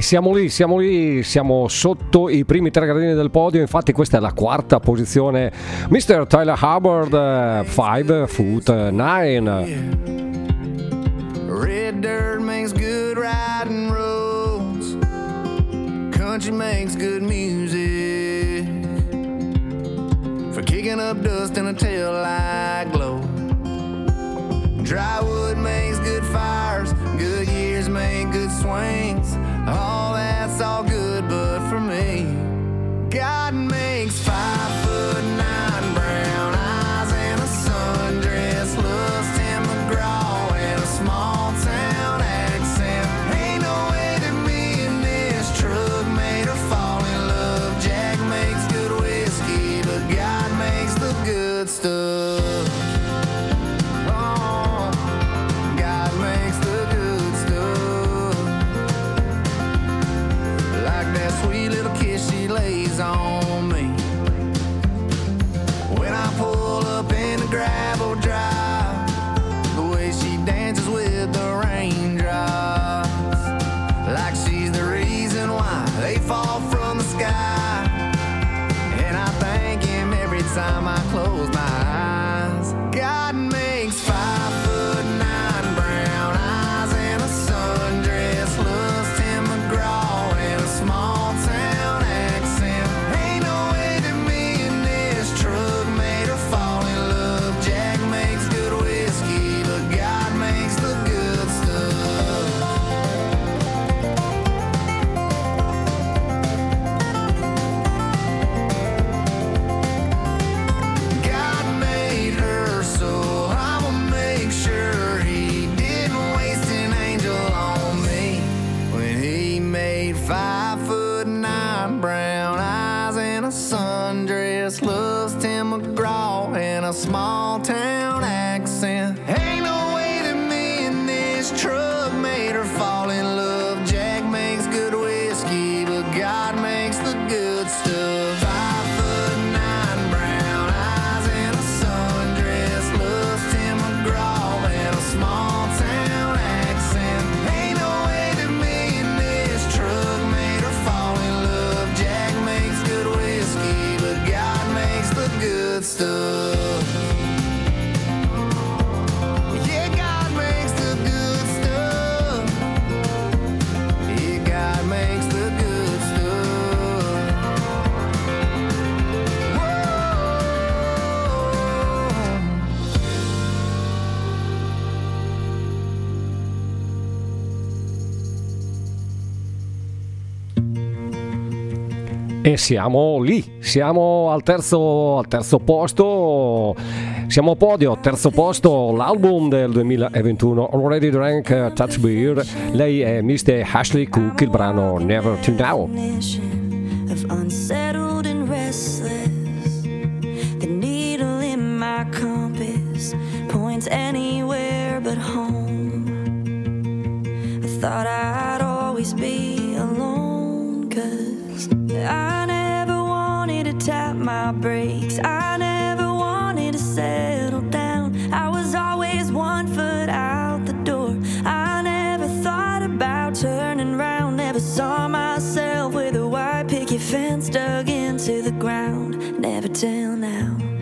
siamo 0.04 0.34
lì, 0.34 0.50
siamo 0.50 0.78
lì, 0.78 1.24
siamo 1.24 1.70
sotto 1.70 2.28
i 2.28 2.44
primi 2.44 2.70
tre 2.72 2.86
gradini 2.86 3.14
del 3.14 3.32
podio, 3.32 3.62
infatti 3.62 3.94
questa 3.94 4.18
è 4.18 4.20
la 4.20 4.34
quarta 4.34 4.82
posizione. 4.82 5.50
Mr. 5.88 6.28
Tyler 6.28 6.60
Hubbard, 6.62 7.66
5 7.66 8.28
foot 8.28 8.90
9. 8.90 9.42
Red 11.48 12.02
dirt 12.02 12.42
makes 12.42 12.74
good 12.74 13.18
riding 13.18 13.90
roads. 13.92 14.98
Country 16.12 16.52
makes 16.52 16.98
good 16.98 17.22
music. 17.22 18.66
For 20.52 20.62
kicking 20.64 21.00
up 21.00 21.22
dust 21.22 21.56
in 21.58 21.68
a 21.68 21.74
tail 21.74 22.12
light 22.12 22.90
glow. 22.92 23.22
Dry 24.84 25.22
wood. 25.22 25.43
siamo 182.58 183.22
lì, 183.22 183.44
siamo 183.60 184.32
al 184.32 184.44
terzo, 184.44 185.18
al 185.18 185.28
terzo 185.28 185.60
posto, 185.60 186.76
siamo 187.28 187.52
a 187.52 187.56
podio, 187.56 187.98
terzo 188.02 188.30
posto, 188.30 188.94
l'album 188.96 189.50
del 189.50 189.72
2021, 189.72 190.70
Already 190.72 191.10
Drank 191.10 191.74
Touch 191.74 192.00
Beer, 192.00 192.46
lei 192.72 193.02
è 193.02 193.22
Mr. 193.22 193.68
Ashley 193.72 194.08
Cook, 194.08 194.42
il 194.42 194.50
brano 194.50 194.98
Never 194.98 195.38
To 195.38 195.52
Now. 195.52 196.53
white 226.64 226.70
picket 226.70 227.02
fence 227.02 227.50
dug 227.50 227.90
into 227.90 228.42
the 228.42 228.52
ground. 228.52 229.40
Never 229.40 229.68
till 229.68 230.16
now. 230.16 230.73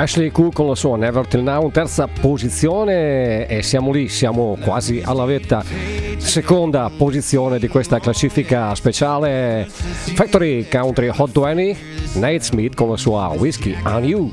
Ashley 0.00 0.30
Cool 0.30 0.50
con 0.54 0.66
la 0.66 0.74
sua 0.74 0.96
Never 0.96 1.26
Till 1.26 1.42
Now 1.42 1.64
in 1.64 1.72
terza 1.72 2.08
posizione 2.08 3.46
e 3.46 3.62
siamo 3.62 3.92
lì, 3.92 4.08
siamo 4.08 4.56
quasi 4.58 5.02
alla 5.04 5.26
vetta 5.26 5.62
seconda 6.16 6.90
posizione 6.96 7.58
di 7.58 7.68
questa 7.68 8.00
classifica 8.00 8.74
speciale. 8.74 9.66
Factory 9.68 10.66
Country 10.68 11.10
Hot 11.14 11.38
20 11.38 11.76
Nate 12.14 12.40
Smith 12.40 12.74
con 12.74 12.88
la 12.88 12.96
sua 12.96 13.26
Whiskey 13.36 13.76
on 13.84 14.04
You. 14.04 14.30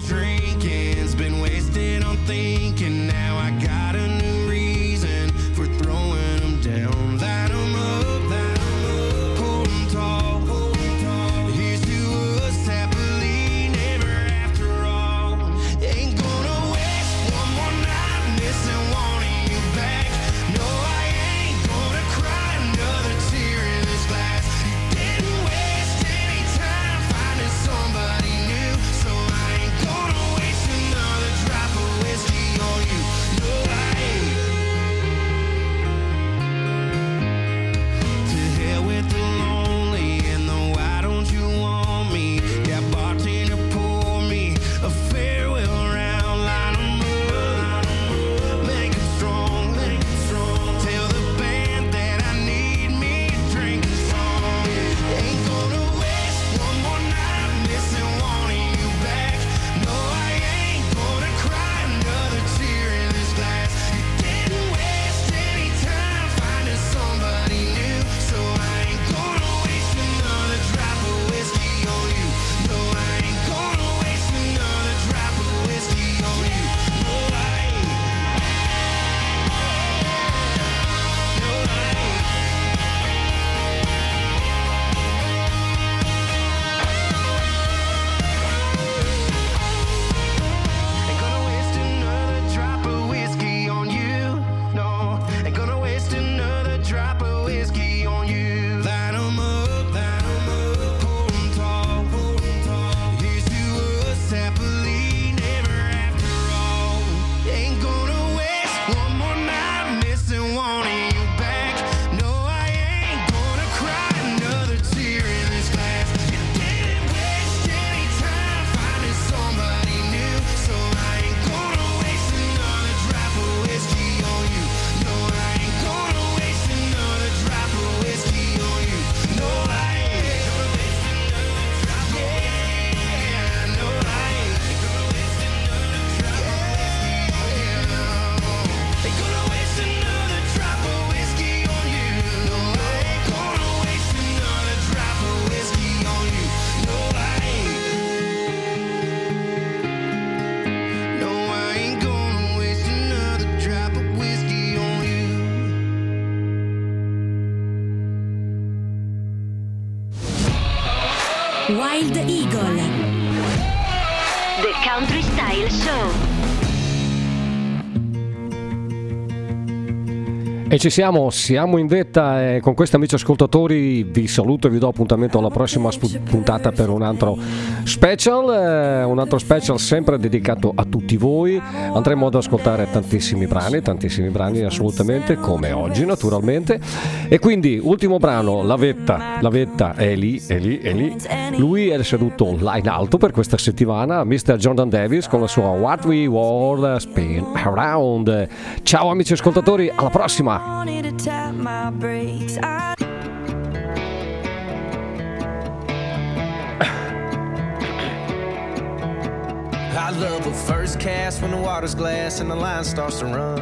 E 170.78 170.80
ci 170.80 170.92
siamo, 170.92 171.32
siamo 171.32 171.80
in 171.80 171.88
vetta 171.88 172.54
e 172.54 172.60
con 172.60 172.76
questi 172.76 172.98
amici 172.98 173.16
ascoltatori 173.16 174.04
vi 174.04 174.28
saluto 174.28 174.68
e 174.68 174.70
vi 174.70 174.78
do 174.78 174.88
appuntamento 174.88 175.40
alla 175.40 175.50
prossima 175.50 175.90
spu- 175.90 176.20
puntata 176.20 176.72
per 176.72 176.90
un 176.90 177.02
altro 177.02 177.36
special, 177.84 178.54
eh, 178.54 179.04
un 179.04 179.18
altro 179.18 179.40
special 179.40 179.80
sempre 179.80 180.20
dedicato 180.20 180.72
a 180.76 180.86
tutti 180.86 181.18
voi. 181.18 181.60
Andremo 181.60 182.28
ad 182.28 182.36
ascoltare 182.36 182.88
tantissimi 182.92 183.48
brani, 183.48 183.82
tantissimi 183.82 184.30
brani 184.30 184.62
assolutamente, 184.62 185.38
come 185.38 185.72
oggi 185.72 186.06
naturalmente. 186.06 186.80
E 187.28 187.40
quindi 187.40 187.80
ultimo 187.82 188.20
brano, 188.20 188.62
La 188.62 188.76
Vetta, 188.76 189.40
La 189.42 189.50
Vetta 189.50 189.96
è 189.96 190.16
lì, 190.16 190.40
è 190.46 190.60
lì, 190.60 190.78
è 190.78 190.94
lì. 190.94 191.16
Lui 191.56 191.88
è 191.88 192.04
seduto 192.04 192.56
là 192.60 192.78
in 192.78 192.88
alto 192.88 193.18
per 193.18 193.32
questa 193.32 193.58
settimana, 193.58 194.24
Mr. 194.24 194.58
Jordan 194.58 194.90
Davis 194.90 195.28
con 195.28 195.42
la 195.42 195.48
sua 195.48 195.70
What 195.70 196.06
We 196.06 196.28
World 196.28 196.98
Spin 196.98 197.44
Around. 197.56 198.48
Ciao 198.84 199.10
amici 199.10 199.34
ascoltatori, 199.34 199.92
alla 199.92 200.12
prossima! 200.12 200.67
Wanted 200.68 201.04
to 201.04 201.26
tap 201.26 201.56
my 201.56 201.90
brakes. 201.90 202.58
I 202.62 202.94
I 209.98 210.12
love 210.12 210.46
a 210.46 210.54
first 210.54 211.00
cast 211.00 211.42
when 211.42 211.52
the 211.52 211.58
water's 211.58 211.96
glass 211.96 212.42
and 212.42 212.52
the 212.52 212.56
line 212.56 212.84
starts 212.84 213.20
to 213.20 213.26
run. 213.26 213.60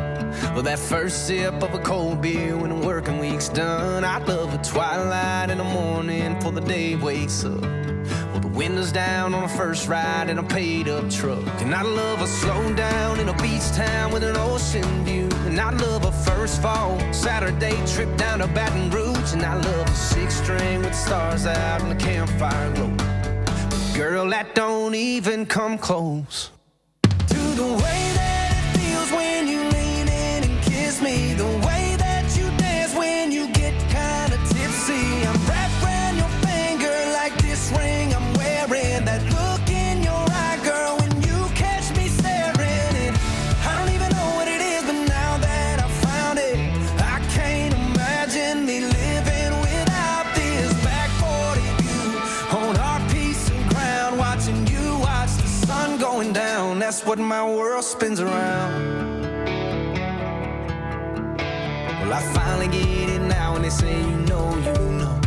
Well, 0.54 0.64
that 0.64 0.80
first 0.80 1.28
sip 1.28 1.62
of 1.62 1.74
a 1.74 1.80
cold 1.80 2.22
beer 2.22 2.58
when 2.58 2.70
the 2.70 2.88
working 2.88 3.20
week's 3.20 3.50
done. 3.50 4.04
I 4.04 4.18
love 4.26 4.54
a 4.54 4.64
twilight 4.64 5.52
in 5.52 5.60
the 5.60 5.64
morning 5.64 6.34
before 6.36 6.54
the 6.54 6.62
day 6.62 6.96
wakes 6.96 7.46
up. 7.46 7.64
Windows 8.56 8.94
down 8.94 9.34
on 9.34 9.44
a 9.44 9.50
first 9.50 9.90
ride 9.90 10.30
in 10.30 10.38
a 10.38 10.44
paid 10.44 10.88
up 10.88 11.10
truck. 11.10 11.46
And 11.62 11.76
I 11.76 11.82
love 11.82 12.22
a 12.22 12.28
slow 12.28 12.74
down 12.74 13.20
in 13.20 13.28
a 13.28 13.34
beach 13.42 13.70
town 13.74 14.14
with 14.14 14.24
an 14.24 14.38
ocean 14.38 15.04
view. 15.04 15.28
And 15.46 15.60
I 15.60 15.72
love 15.72 16.06
a 16.06 16.12
first 16.12 16.62
fall 16.62 16.98
Saturday 17.12 17.76
trip 17.86 18.16
down 18.16 18.40
to 18.40 18.48
Baton 18.48 18.90
Rouge. 18.92 19.34
And 19.34 19.44
I 19.44 19.56
love 19.56 19.88
a 19.88 19.96
six 19.96 20.36
string 20.36 20.82
with 20.82 20.96
stars 20.96 21.46
out 21.46 21.82
and 21.82 21.92
the 21.92 21.96
campfire 21.96 22.72
glow. 22.76 22.96
Girl, 23.94 24.30
that 24.30 24.56
don't 24.56 24.96
even 24.96 25.46
come 25.46 25.78
close 25.78 26.52
to 27.04 27.36
the 27.56 27.82
way 27.84 28.15
what 57.06 57.20
my 57.20 57.44
world 57.48 57.84
spins 57.84 58.20
around. 58.20 59.22
Well, 62.02 62.14
I 62.14 62.22
finally 62.34 62.68
get 62.68 63.10
it 63.10 63.22
now, 63.22 63.56
and 63.56 63.64
they 63.64 63.70
say 63.70 64.00
you 64.00 64.18
know, 64.30 64.50
you 64.58 64.74
know. 65.00 65.22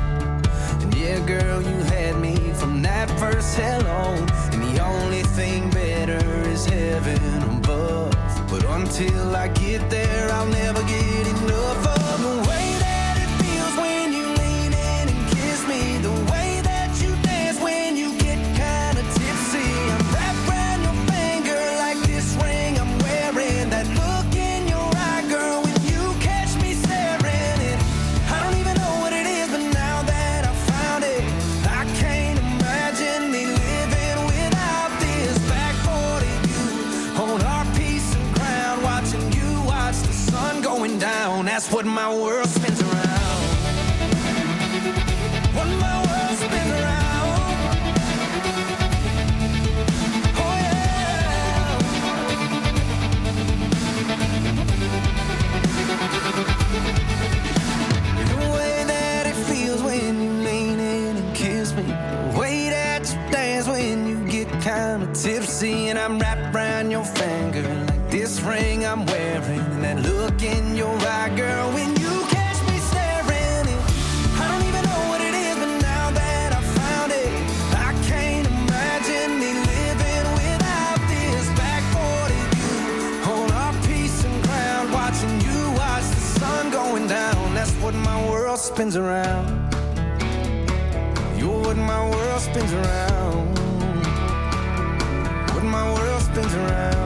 And 0.80 0.92
yeah, 0.94 1.24
girl, 1.24 1.62
you 1.62 1.76
had 1.94 2.18
me 2.18 2.34
from 2.54 2.82
that 2.82 3.08
first 3.20 3.56
hello. 3.56 4.14
And 4.52 4.62
the 4.62 4.84
only 4.84 5.22
thing 5.22 5.70
better 5.70 6.24
is 6.48 6.66
heaven 6.66 7.42
above. 7.58 8.12
But 8.50 8.64
until 8.64 9.36
I 9.36 9.48
get 9.48 9.88
there, 9.88 10.32
I'll 10.32 10.46
never 10.46 10.82
get 10.82 11.07
look 70.28 70.42
in 70.42 70.76
your 70.76 70.94
eye, 71.06 71.32
girl, 71.36 71.70
when 71.72 71.90
you 71.96 72.14
catch 72.28 72.60
me 72.68 72.78
staring. 72.90 73.64
And 73.72 73.80
I 74.40 74.44
don't 74.48 74.64
even 74.68 74.82
know 74.84 75.02
what 75.10 75.20
it 75.20 75.34
is, 75.34 75.56
but 75.56 75.72
now 75.80 76.10
that 76.10 76.52
I 76.52 76.62
found 76.80 77.12
it, 77.12 77.30
I 77.88 77.92
can't 78.10 78.46
imagine 78.46 79.30
me 79.42 79.50
living 79.72 80.26
without 80.40 81.00
this 81.12 81.46
back 81.60 81.82
40 81.96 82.34
view 82.54 83.32
on 83.32 83.50
our 83.62 83.74
piece 83.88 84.24
of 84.24 84.32
ground, 84.42 84.92
watching 84.92 85.34
you 85.46 85.58
watch 85.80 86.06
the 86.16 86.24
sun 86.40 86.70
going 86.70 87.06
down. 87.06 87.54
That's 87.54 87.72
what 87.82 87.94
my 87.94 88.18
world 88.30 88.58
spins 88.58 88.96
around. 88.96 89.46
You're 91.38 91.60
what 91.66 91.76
my 91.76 92.02
world 92.10 92.40
spins 92.42 92.72
around. 92.72 93.58
What 95.54 95.64
my 95.64 95.84
world 95.94 96.22
spins 96.22 96.54
around. 96.54 96.97